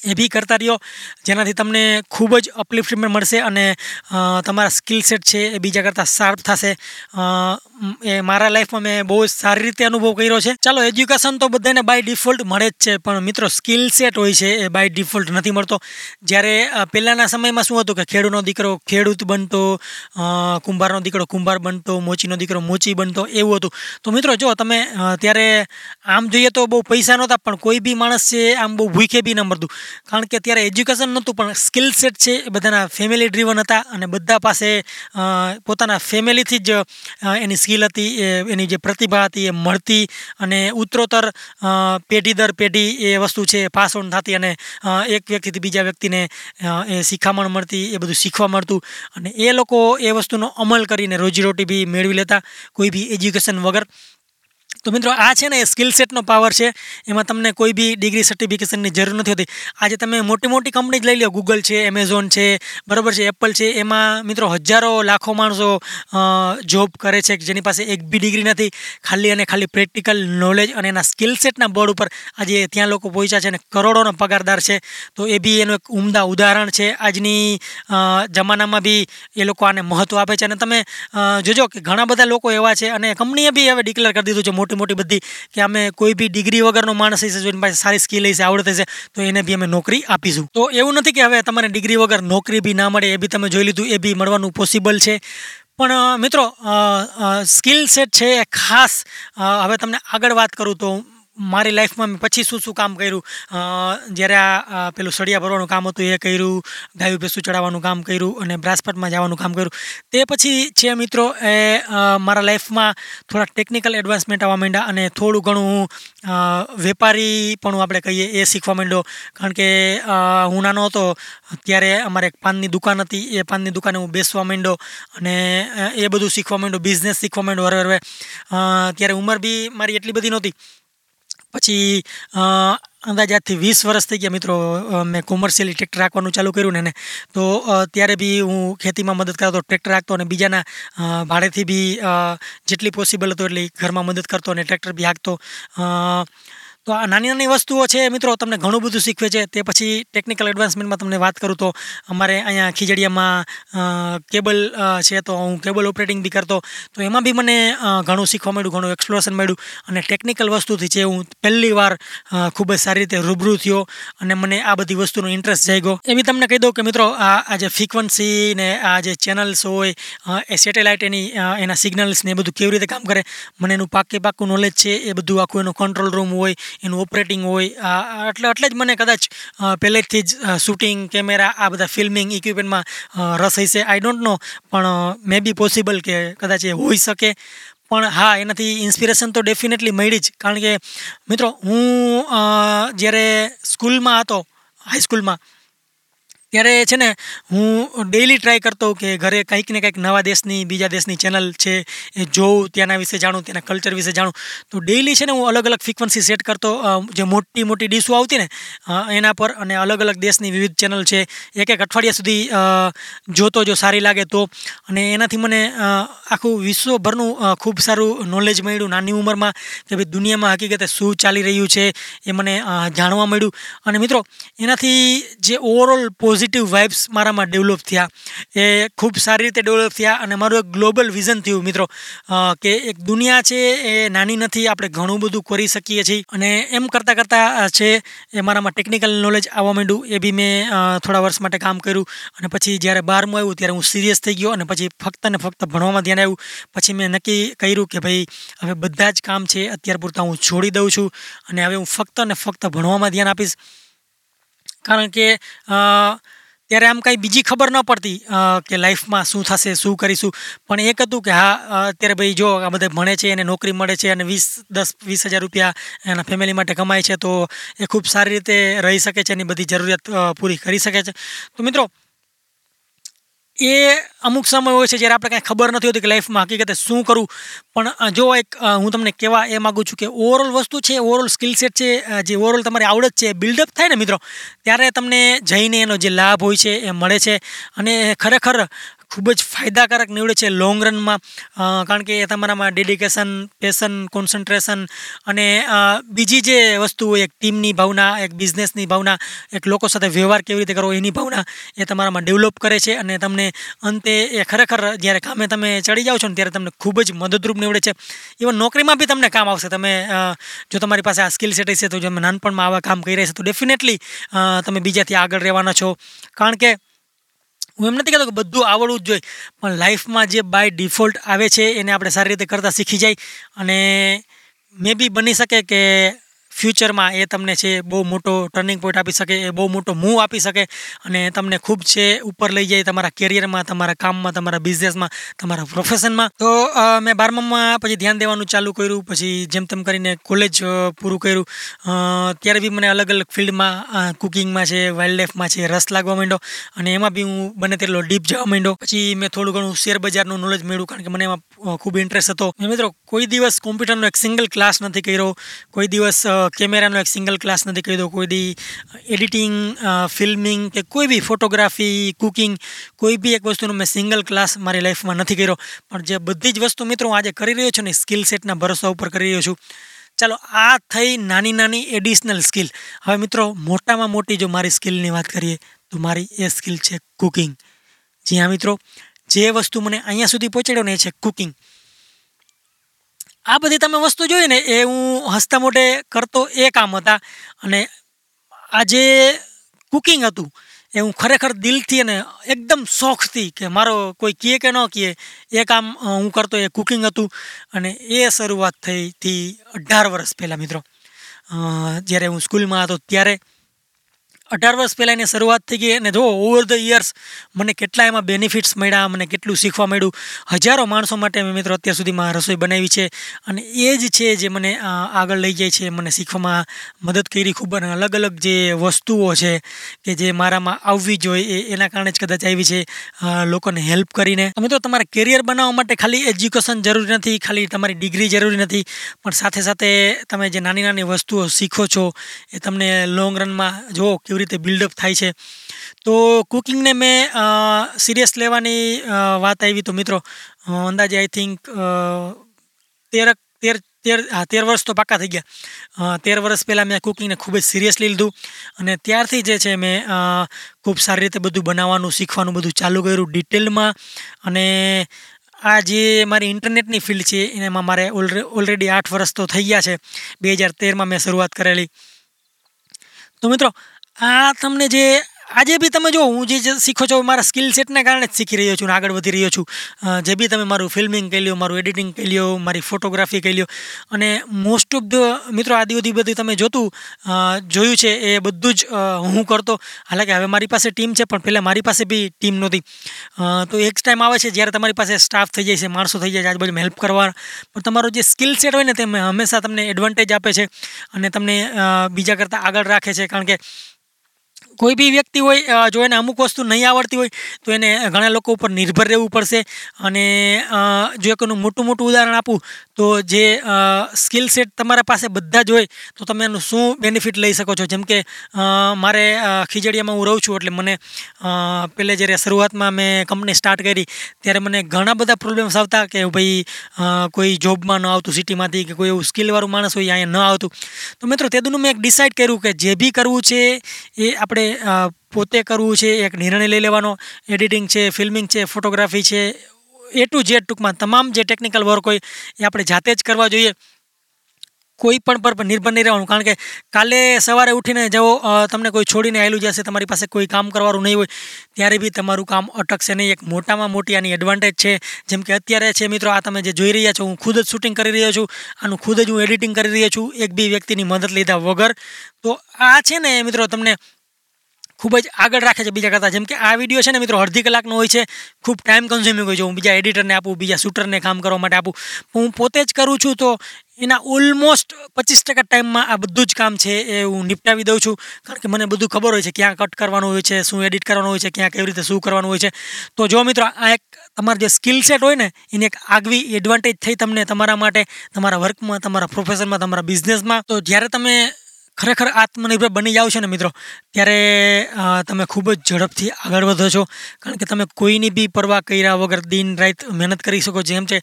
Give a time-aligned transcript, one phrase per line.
[0.04, 0.78] એ બી કરતા રહ્યો.
[1.26, 3.66] જેનાથી તમને ખૂબ જ અપલિફ્ટમેન્ટ મળશે અને
[4.46, 6.72] તમારા સ્કિલ સેટ છે એ બીજા કરતાં શાર્પ થશે.
[8.04, 10.54] એ મારા લાઈફમાં મેં બહુ સારી રીતે અનુભવ કર્યો છે.
[10.64, 14.50] ચાલો એજ્યુકેશન તો બધાને બાય ડિફોલ્ટ મળે જ છે, પણ મિત્રો સ્કિલ સેટ હોય છે
[14.66, 15.78] એ બાય ડિફોલ્ટ નથી મળતો.
[16.24, 16.54] જ્યારે
[16.94, 19.62] પહેલાંના સમયમાં શું હતું કે ખેડૂતનો દીકરો ખેડૂત બનતો
[20.66, 23.72] કુંભારનો દીકરો કુંભાર બનતો, મોચીનો દીકરો મોચી બનતો, એવું હતું.
[24.04, 24.80] તો મિત્રો જો તમે
[25.22, 25.48] ત્યારે
[26.06, 29.36] આમ જોઈએ તો બહુ પૈસા નહોતા, પણ કોઈ બી માણસ છે આમ બહુ ભૂખે બી
[29.38, 29.70] ન મળતું
[30.10, 34.08] કારણ કે ત્યારે એજ્યુકેશન નહોતું, પણ સ્કિલ સેટ છે એ બધાના ફેમિલી ડ્રીવન હતા અને
[34.08, 34.70] બધા પાસે
[35.66, 36.80] પોતાના ફેમિલીથી જ
[37.36, 38.10] એની સ્કિલ હતી
[38.54, 40.04] એની જે પ્રતિભા હતી એ મળતી
[40.40, 41.30] અને ઉત્તરોત્તર
[42.10, 44.52] પેઢી દર પેઢી એ વસ્તુ છે પાસ ઓન થતી અને
[45.08, 46.22] એક વ્યક્તિથી બીજા વ્યક્તિને
[46.88, 48.82] એ શિખામણ મળતી, એ બધું શીખવા મળતું
[49.16, 52.42] અને એ લોકો એ વસ્તુનો અમલ કરીને રોજીરોટી બી મેળવી લેતા
[52.74, 53.86] કોઈ બી એજ્યુકેશન વગર.
[54.80, 56.72] તો મિત્રો, આ છે ને એ સ્કિલ સેટનો પાવર છે.
[57.08, 59.50] એમાં તમને કોઈ બી ડિગ્રી સર્ટિફિકેશનની જરૂર નથી હોતી.
[59.82, 61.30] આજે તમે મોટી મોટી કંપની જ લઈ લો.
[61.30, 62.46] ગૂગલ છે એમેઝોન છે,
[62.90, 63.68] બરાબર છે એપલ છે.
[63.82, 65.70] એમાં મિત્રો, હજારો લાખો માણસો
[66.66, 68.72] જોબ કરે છે જેની પાસે એક બી ડિગ્રી નથી.
[69.06, 72.10] ખાલી અને ખાલી પ્રેક્ટિકલ નોલેજ અને એના સ્કિલ સેટના બોર્ડ ઉપર
[72.42, 74.80] આજે ત્યાં લોકો પહોંચ્યા છે અને કરોડોનો પગારદાર છે.
[75.16, 76.88] તો એ બી એનું એક ઉમદા ઉદાહરણ છે.
[76.98, 77.60] આજની
[78.36, 79.06] જમાનામાં બી
[79.38, 80.46] એ લોકો આને મહત્ત્વ આપે છે.
[80.46, 80.82] અને તમે
[81.46, 84.58] જોજો કે ઘણા બધા લોકો એવા છે અને કંપનીએ બી હવે ડિક્લેર કરી દીધું છે.
[84.62, 85.22] મોટી મોટી બધી
[85.54, 88.86] કે અમે કોઈ બી ડિગ્રી વગરનો માણસ હશે એની પાસે સારી સ્કિલ હશે, આવડત હશે,
[89.14, 90.52] તો એને બી અમે નોકરી આપીશું.
[90.54, 93.50] તો એવું નથી કે હવે તમારે ડિગ્રી વગર નોકરી બી ના મળે, એ બી તમે
[93.50, 95.16] જોઈ લીધું, એ બી મળવાનું પોસિબલ છે.
[95.80, 96.44] પણ મિત્રો
[97.50, 98.94] સ્કિલ સેટ છે એ ખાસ
[99.38, 100.90] હવે તમને આગળ વાત કરું તો
[101.38, 103.24] મારી લાઈફમાં મેં પછી શું શું કામ કર્યું?
[104.12, 106.62] જ્યારે આ પેલું સળિયા ભરવાનું કામ હતું એ કર્યું,
[106.96, 109.72] ગાયું ભેંસું ચડાવવાનું કામ કર્યું અને બ્રાસપટમાં જવાનું કામ કર્યું.
[110.12, 111.54] તે પછી છે મિત્રો, એ
[112.20, 112.96] મારા લાઈફમાં
[113.30, 115.88] થોડા ટેકનિકલ એડવાન્સમેન્ટ આવવા માંડ્યા અને થોડું ઘણું
[116.78, 119.04] વેપારી પણ આપણે કહીએ એ શીખવા માંડ્યો.
[119.34, 119.70] કારણ કે
[120.52, 121.06] હું નાનો હતો,
[121.66, 124.76] ત્યારે અમારે એક પાનની દુકાન હતી, એ પાનની દુકાને હું બેસવા માંડ્યો
[125.18, 125.36] અને
[125.96, 127.80] એ બધું શીખવા માંડ્યો બિઝનેસ શીખવા માંડ્યો હરવે.
[127.82, 127.98] હરવે
[128.98, 130.56] ત્યારે ઉંમર બી મારી એટલી બધી નહોતી.
[131.54, 132.04] પછી
[133.04, 134.56] અંદાજાથી વીસ વર્ષ થઈ ગયા મિત્રો
[135.04, 136.94] મેં કોમર્શિયલી ટ્રેક્ટર રાખવાનું ચાલુ કર્યું ને
[137.34, 137.46] તો
[137.94, 140.64] ત્યારે બી હું ખેતીમાં મદદ કરતો ટ્રેક્ટર રાખતો અને બીજાના
[141.26, 141.88] ભાડેથી બી
[142.68, 145.34] જેટલી પોસિબલ હતો એટલી ઘરમાં મદદ કરતો અને ટ્રેક્ટર બી હાંકતો.
[146.92, 149.42] તો આ નાની નાની વસ્તુઓ છે, મિત્રો, તમને ઘણું બધું શીખવે છે.
[149.48, 151.70] તે પછી ટેકનિકલ એડવાન્સમેન્ટમાં તમને વાત કરું તો
[152.12, 153.46] અમારે અહીંયા ખીજડીયામાં
[154.32, 154.60] કેબલ
[155.08, 156.58] છે તો હું કેબલ ઓપરેટિંગ બી કરતો.
[156.94, 157.56] તો એમાં બી મને
[158.08, 159.60] ઘણું શીખવા મળ્યું, ઘણું એક્સપ્લોરેશન મળ્યું.
[159.88, 161.94] અને ટેકનિકલ વસ્તુથી છે હું પહેલી વાર
[162.56, 163.86] ખૂબ જ સારી રીતે રૂબરૂ થયો
[164.22, 165.96] અને મને આ બધી વસ્તુનો ઇન્ટરેસ્ટ જાગ્યો.
[166.04, 169.64] એ બી તમને કહી દઉં કે, મિત્રો, આ આ જે ફ્રિકવન્સી ને આ જે ચેનલ્સ
[169.66, 169.94] હોય
[170.50, 171.32] એ સેટેલાઇટ એની
[171.64, 173.24] એના સિગ્નલ્સ ને એ બધું કેવી રીતે કામ કરે,
[173.62, 177.44] મને એનું પાકે પાકું નોલેજ છે, એ બધું આખું એનો કંટ્રોલ રૂમ હોય એનું ઓપરેટિંગ
[177.46, 177.68] હોય
[178.30, 179.28] એટલે એટલે જ મને કદાચ
[179.82, 182.86] પહેલેથી જ શૂટિંગ કેમેરા આ બધા ફિલ્મિંગ ઇક્વિપમેન્ટમાં
[183.38, 183.82] રસ હશે.
[183.82, 184.40] આઈ ડોન્ટ નો
[184.72, 187.36] પણ મે બી પોસિબલ કે કદાચ એ હોઈ શકે.
[187.90, 190.32] પણ હા, એનાથી ઇન્સ્પિરેશન તો ડેફિનેટલી મળી જ.
[190.40, 190.76] કારણ કે,
[191.30, 192.26] મિત્રો, હું
[192.94, 193.26] જ્યારે
[193.64, 194.40] સ્કૂલમાં હતો
[194.86, 195.40] હાઈસ્કૂલમાં
[196.54, 197.08] ત્યારે છે ને,
[197.52, 201.74] હું ડેઈલી ટ્રાય કરતો કે ઘરે કંઈક ને કંઈક નવા દેશની, બીજા દેશની ચેનલ છે
[202.16, 204.36] એ જોઉં, ત્યાંના વિશે જાણું, ત્યાંના કલ્ચર વિશે જાણું.
[204.72, 206.72] તો ડેઈલી છે ને હું અલગ અલગ ફ્રિકવન્સી સેટ કરતો
[207.18, 208.48] જે મોટી મોટી ડીશો આવતી ને
[209.18, 211.22] એના પર અને અલગ અલગ દેશની વિવિધ ચેનલ છે,
[211.56, 212.42] એક એક અઠવાડિયા સુધી
[213.40, 214.42] જોતો જો સારી લાગે તો.
[214.90, 215.62] અને એનાથી મને
[216.32, 217.32] આખું વિશ્વભરનું
[217.64, 219.54] ખૂબ સારું નોલેજ મળ્યું નાની ઉંમરમાં,
[219.88, 221.88] કે ભાઈ દુનિયામાં હકીકતે શું ચાલી રહ્યું છે
[222.28, 222.54] એ મને
[222.98, 223.54] જાણવા મળ્યું.
[223.86, 224.20] અને મિત્રો,
[224.60, 228.10] એનાથી જે ઓવરઓલ પોઝિટિવ પોઝિટિવ વાઇબ્સ મારામાં ડેવલપ થયા.
[228.56, 231.86] એ ખૂબ સારી રીતે ડેવલપ થયા અને મારું એક ગ્લોબલ વિઝન થયું મિત્રો.
[232.62, 236.24] કે એક દુનિયા છે એ નાની નથી, આપણે ઘણું બધું કરી શકીએ છીએ.
[236.34, 237.90] અને એમ કરતાં કરતાં છે
[238.34, 240.08] એ મારામાં ટેકનિકલ નોલેજ આવવા માંડ્યું.
[240.08, 240.70] એ બી મેં
[241.00, 242.08] થોડા વર્ષ માટે કામ કર્યું.
[242.38, 245.62] અને પછી જ્યારે બારમું આવ્યું ત્યારે હું સિરિયસ થઈ ગયો અને પછી ફક્ત ને ફક્ત
[245.66, 246.40] ભણવામાં ધ્યાન આવ્યું
[246.74, 248.26] પછી મેં નક્કી કર્યું કે ભાઈ,
[248.64, 251.14] હવે બધા જ કામ છે, અત્યાર પૂરતા હું છોડી દઉં છું.
[251.50, 253.56] અને હવે હું ફક્ત ને ફક્ત ભણવામાં ધ્યાન આપીશ.
[254.86, 255.28] કારણ કે
[256.72, 258.18] ત્યારે આમ કાંઈ બીજી ખબર ન પડતી
[258.68, 260.32] કે લાઈફમાં શું થશે, શું કરીશું.
[260.68, 263.96] પણ એક હતું કે, હા અત્યારે ભાઈ જો આ બધા ભણે છે, એને નોકરી મળે
[264.00, 265.74] છે અને વીસ, દસ, વીસ હજાર રૂપિયા
[266.08, 267.32] એના ફેમિલી માટે કમાય છે, તો
[267.80, 268.56] એ ખૂબ સારી રીતે
[268.88, 271.14] રહી શકે છે એની બધી જરૂરિયાત પૂરી કરી શકે છે.
[271.56, 271.90] તો મિત્રો
[273.62, 277.04] એ અમુક સમય હોય છે જ્યારે આપણે કાંઈ ખબર નથી હોતી કે લાઈફમાં હકીકતે શું
[277.04, 277.30] કરવું
[277.74, 281.54] પણ જો એક હું તમને કહેવા એ માગું છું કે ઓવરઓલ વસ્તુ છે ઓવરઓલ સ્કિલ
[281.56, 284.18] સેટ છે જે ઓવરઓલ તમારી આવડત છે બિલ્ડઅપ થાય ને મિત્રો,
[284.64, 287.38] ત્યારે તમને જઈને એનો જે લાભ હોય છે એ મળે છે.
[287.78, 288.68] અને ખરેખર
[289.12, 291.20] ખૂબ જ ફાયદાકારક નીવડે છે લોંગ રનમાં
[291.88, 294.86] કારણ કે એ તમારામાં ડેડિકેશન પેશન કોન્સન્ટ્રેશન
[295.28, 295.48] અને
[296.18, 299.18] બીજી જે વસ્તુ એક ટીમની ભાવના, એક બિઝનેસની ભાવના,
[299.54, 301.44] એક લોકો સાથે વ્યવહાર કેવી રીતે કરવો એની ભાવના
[301.78, 303.48] એ તમારામાં ડેવલપ કરે છે અને તમને
[303.84, 307.58] અંતે એ ખરેખર જ્યારે કામે તમે ચડી જાઓ છો ને ત્યારે તમને ખૂબ જ મદદરૂપ
[307.58, 307.94] નીવડે છે.
[308.42, 309.70] ઇવન નોકરીમાં બી તમને કામ આવશે.
[309.70, 309.92] તમે
[310.72, 313.38] જો તમારી પાસે આ સ્કિલ સેટ હશે તો જો નાનપણમાં આવા કામ કરી રહ્યા છે
[313.38, 314.00] તો ડેફિનેટલી
[314.66, 315.90] તમે બીજાથી આગળ રહેવાના છો.
[316.38, 316.72] કારણ કે
[317.82, 319.24] હું એમ નથી કહેતો કે બધું આવડવું જ જોઈએ,
[319.60, 323.16] પણ લાઈફમાં જે બાય ડિફોલ્ટ આવે છે એને આપણે સારી રીતે કરતાં શીખી જાય
[323.58, 323.78] અને
[324.78, 325.82] મે બી બની શકે કે
[326.60, 330.42] ફ્યુચરમાં એ તમને છે બહુ મોટો ટર્નિંગ પોઈન્ટ આપી શકે, એ બહુ મોટો મૂવ આપી
[330.46, 330.64] શકે
[331.06, 336.30] અને તમને ખૂબ છે ઉપર લઈ જાય તમારા કેરિયરમાં તમારા કામમાં, તમારા બિઝનેસમાં તમારા પ્રોફેશનમાં
[336.40, 336.50] તો
[337.06, 340.62] મેં બારમામાં પછી ધ્યાન દેવાનું ચાલુ કર્યું, પછી જેમ તેમ કરીને કોલેજ
[341.00, 341.46] પૂરું કર્યું.
[342.42, 346.42] ત્યારે બી મને અલગ અલગ ફિલ્ડમાં કુકિંગમાં છે વાઇલ્ડ લાઈફમાં છે, રસ લાગવા માંડ્યો
[346.78, 348.76] અને એમાં બી હું બને તેટલો ડીપ જવા માંડ્યો.
[348.84, 351.42] પછી મેં થોડું ઘણું શેર બજારનું નોલેજ મેળવ્યું કારણ કે મને એમાં
[351.82, 352.48] ખૂબ ઇન્ટરેસ્ટ હતો.
[352.72, 355.32] મિત્રો, કોઈ દિવસ કોમ્પ્યુટરનો એક સિંગલ ક્લાસ નથી કર્યો.
[355.74, 356.20] કોઈ દિવસ
[356.58, 358.56] કેમેરાનો એક સિંગલ ક્લાસ નથી કર્યો, કોઈ દી
[359.08, 359.56] એડિટિંગ
[360.16, 362.58] ફિલ્મિંગ કે કોઈ બી ફોટોગ્રાફી કુકિંગ
[362.98, 365.58] કોઈ બી એક વસ્તુનો મેં સિંગલ ક્લાસ મારી લાઈફમાં નથી કર્યો.
[365.90, 368.94] પણ જે બધી જ વસ્તુ મિત્રો હું આજે કરી રહ્યો છું ને સ્કિલ સેટના ભરોસા
[368.96, 369.58] ઉપર કરી રહ્યો છું.
[370.20, 372.70] ચાલો, આ થઈ નાની નાની એડિશનલ સ્કિલ
[373.04, 375.58] હવે મિત્રો, મોટામાં મોટી જો મારી સ્કિલની વાત કરીએ,
[375.90, 377.54] તો મારી એ સ્કિલ છે કુકિંગ
[378.26, 378.78] જી હા મિત્રો,
[379.30, 381.54] જે વસ્તુ મને અહીંયા સુધી પહોંચાડ્યો ને, એ છે કુકિંગ
[383.46, 387.20] આ બધી તમે વસ્તુ જોઈ ને એ હું હસતા મોઢે કરતો એ કામ હતા.
[387.64, 387.80] અને
[388.72, 389.02] આ જે
[389.94, 390.50] કુકિંગ હતું,
[390.94, 392.16] એ હું ખરેખર દિલથી અને
[392.54, 395.10] એકદમ શોખથી કે મારો કોઈ કહે કે ન કહે
[395.52, 397.30] એ કામ હું કરતો, એ કુકિંગ હતું.
[397.74, 399.44] અને એ શરૂઆત થઈ હતી
[399.76, 400.82] અઢાર વર્ષ પહેલાં મિત્રો.
[402.08, 403.34] જ્યારે હું સ્કૂલમાં હતો ત્યારે
[404.56, 407.10] અઢાર વર્ષ પહેલાં એની શરૂઆત થઈ ગઈ અને જો ઓવર ધ યર્સ
[407.58, 410.14] મને કેટલા એમાં બેનિફિટ્સ મળ્યા, મને કેટલું શીખવા મળ્યું.
[410.54, 413.06] હજારો માણસો માટે મેં મિત્રો અત્યાર સુધીમાં રસોઈ બનાવી છે
[413.48, 416.66] અને એ જ છે જે મને આગળ લઈ જાય છે, મને શીખવામાં
[417.06, 419.54] મદદ કરી ખૂબ અને અલગ અલગ જે વસ્તુઓ છે
[420.04, 422.80] કે જે મારામાં આવવી જોઈએ એ, એના કારણે જ કદાચ આવી છે
[423.54, 424.46] લોકોને હેલ્પ કરીને.
[424.64, 428.84] મિત્રો તમારે કેરિયર બનાવવા માટે ખાલી એજ્યુકેશન જરૂરી નથી, ખાલી તમારી ડિગ્રી જરૂરી નથી,
[429.24, 429.90] પણ સાથે સાથે
[430.30, 432.06] તમે જે નાની નાની વસ્તુઓ શીખો છો
[432.54, 435.30] એ તમને લોંગ રનમાં જો કેવી રીતે બિલ્ડઅપ થાય છે.
[436.06, 436.14] તો
[436.52, 437.20] કુકિંગને મેં
[438.06, 438.82] સિરિયસ લેવાની
[439.44, 440.20] વાત આવી તો મિત્રો.
[440.90, 441.72] અંદાજે આઈ થિંક
[443.14, 443.28] તેર
[443.62, 446.18] તેર તેર, હા, તેર વર્ષ તો પાકા થઈ ગયા.
[446.26, 448.32] તેર વર્ષ પહેલાં મેં કુકિંગને ખૂબ જ સિરિયસલી લીધું.
[448.80, 449.98] અને ત્યારથી જે છે મેં
[450.84, 453.94] ખૂબ સારી રીતે બધું બનાવવાનું, શીખવાનું બધું ચાલુ કર્યું ડિટેલમાં
[454.48, 454.66] અને
[455.62, 458.06] આ જે મારી ઇન્ટરનેટની ફિલ્ડ છે, એમાં મારે
[458.58, 459.94] ઓલરેડી આઠ વર્ષ તો થઈ ગયા છે.
[460.42, 461.90] બે હજાર તેરમાં મેં શરૂઆત કરેલી.
[463.42, 463.70] તો મિત્રો
[464.22, 465.04] આ તમને જે,
[465.60, 468.76] આજે બી તમે જો હું જે શીખો છો, મારા સ્કિલ સેટને કારણે જ શીખી રહ્યો
[468.80, 469.66] છું અને આગળ વધી રહ્યો છું.
[470.28, 473.66] જે બી તમે મારું ફિલ્મિંગ કહી લો મારું એડિટિંગ કહી લો મારી ફોટોગ્રાફી કહી લો
[474.18, 474.30] અને
[474.66, 476.86] મોસ્ટ ઓફ ધ મિત્રો આદિ બધી બધું તમે જોતું
[477.74, 479.80] જોયું છે, એ બધું જ હું કરતો.
[480.12, 482.84] હાલાકી હવે મારી પાસે ટીમ છે, પણ પહેલાં મારી પાસે બી ટીમ નહોતી.
[483.72, 486.44] તો એક ટાઈમ આવે છે, જ્યારે તમારી પાસે સ્ટાફ થઈ જાય છે, માણસો થઈ જાય
[486.46, 487.30] છે, આજુબાજુમાં હેલ્પ કરવા
[487.74, 490.70] પણ તમારો જે સ્કિલ સેટ હોય ને, તે હંમેશા તમને એડવાન્ટેજ આપે છે,
[491.18, 491.58] અને તમને
[492.20, 493.58] બીજા કરતાં આગળ રાખે છે, કારણ કે
[494.82, 497.32] કોઈ બી વ્યક્તિ હોય જો એને અમુક વસ્તુ નહીં આવડતી હોય,
[497.64, 499.62] તો એને ઘણા લોકો ઉપર નિર્ભર રહેવું પડશે.
[500.08, 500.26] અને
[501.22, 502.60] જો એક એનું મોટું મોટું ઉદાહરણ આપું,
[502.98, 503.44] તો જે
[504.24, 507.86] સ્કિલ સેટ તમારા પાસે બધા જ હોય, તો તમે એનું શું બેનિફિટ લઈ શકો છો?
[507.94, 508.18] જેમ કે
[509.04, 509.26] મારે
[509.72, 510.98] ખીજડીયામાં હું રહું છું, એટલે મને
[511.96, 514.08] પહેલે જ્યારે શરૂઆતમાં મેં કંપની સ્ટાર્ટ કરી,
[514.42, 516.66] ત્યારે મને ઘણા બધા પ્રોબ્લેમ્સ આવતા કે ભાઈ
[517.38, 520.70] કોઈ જોબમાં ન આવતું સિટીમાંથી કે કોઈ એવું સ્કિલવાળું માણસ હોય, અહીંયા ન આવતું.
[521.20, 523.62] તો મિત્રો તેદુનું મેં એક ડિસાઇડ કર્યું કે જે બી કરવું છે,
[524.18, 524.66] એ આપણે
[525.34, 527.12] પોતે કરવું છે, એક નિર્ણય લઈ લેવાનો.
[527.50, 529.42] એડિટિંગ છે ફિલ્મિંગ છે ફોટોગ્રાફી છે
[530.22, 532.22] એ ટુ ઝેડ ટૂંકમાં તમામ જે ટેકનિકલ વર્ક હોય
[532.60, 533.74] એ આપણે જાતે જ કરવા જોઈએ.
[535.00, 536.28] કોઈ પણ પર નિર્ભર નહીં રહેવાનું.
[536.30, 536.54] કારણ કે
[536.96, 538.34] કાલે સવારે ઉઠીને જવો
[538.72, 541.30] તમને કોઈ છોડીને આવેલું જશે તમારી પાસે કોઈ કામ કરવાનું નહીં હોય,
[541.76, 543.32] ત્યારે બી તમારું કામ અટકશે નહીં.
[543.36, 544.94] એક મોટામાં મોટી આની એડવાન્ટેજ છે.
[545.30, 547.98] જેમ કે અત્યારે છે મિત્રો, આ તમે જે જોઈ રહ્યા છો, હું ખુદ જ શૂટિંગ
[547.98, 548.48] કરી રહ્યો છું.
[548.84, 550.28] આનું ખુદ જ હું એડિટિંગ કરી રહ્યો છું.
[550.38, 551.98] એક બી વ્યક્તિની મદદ લીધા વગર.
[552.44, 553.96] તો આ છે ને મિત્રો, તમને
[555.02, 556.32] ખૂબ જ આગળ રાખે છે બીજા કરતાં.
[556.32, 558.26] જેમ કે આ વીડિયો છે ને મિત્રો, અડધી કલાકનો હોય છે.
[558.64, 559.62] ખૂબ ટાઈમ કન્ઝ્યુમિંગ હોય છે.
[559.62, 561.96] હું બીજા એડિટરને આપું, બીજા શૂટરને કામ કરવા માટે આપું.
[562.36, 563.58] હું પોતે જ કરું છું તો
[564.02, 568.16] એના ઓલમોસ્ટ પચીસ ટકા ટાઈમમાં આ બધું જ કામ છે એ હું નિપટાવી દઉં છું.
[568.46, 571.30] કારણ કે મને બધું ખબર હોય છે ક્યાં કટ કરવાનું હોય છે, શું એડિટ કરવાનું
[571.30, 572.72] હોય છે, ક્યાં કેવી રીતે શું કરવાનું હોય છે.
[573.18, 574.02] તો જો મિત્રો, આ એક
[574.38, 578.58] તમારા જે સ્કિલ સેટ હોય ને, એની એક આગવી એડવાન્ટેજ થઈ તમને તમારા માટે, તમારા
[578.58, 581.54] વર્કમાં તમારા પ્રોફેશનમાં તમારા બિઝનેસમાં તો જ્યારે તમે
[582.02, 583.70] ખરેખર આત્મનિર્ભર બની જાઓ છો ને મિત્રો,
[584.14, 584.38] ત્યારે
[585.30, 587.04] તમે ખૂબ જ ઝડપથી આગળ વધો છો.
[587.44, 591.22] કારણ કે તમે કોઈની બી પરવા કર્યા વગર દિન રાત મહેનત કરી શકો, જેમ છે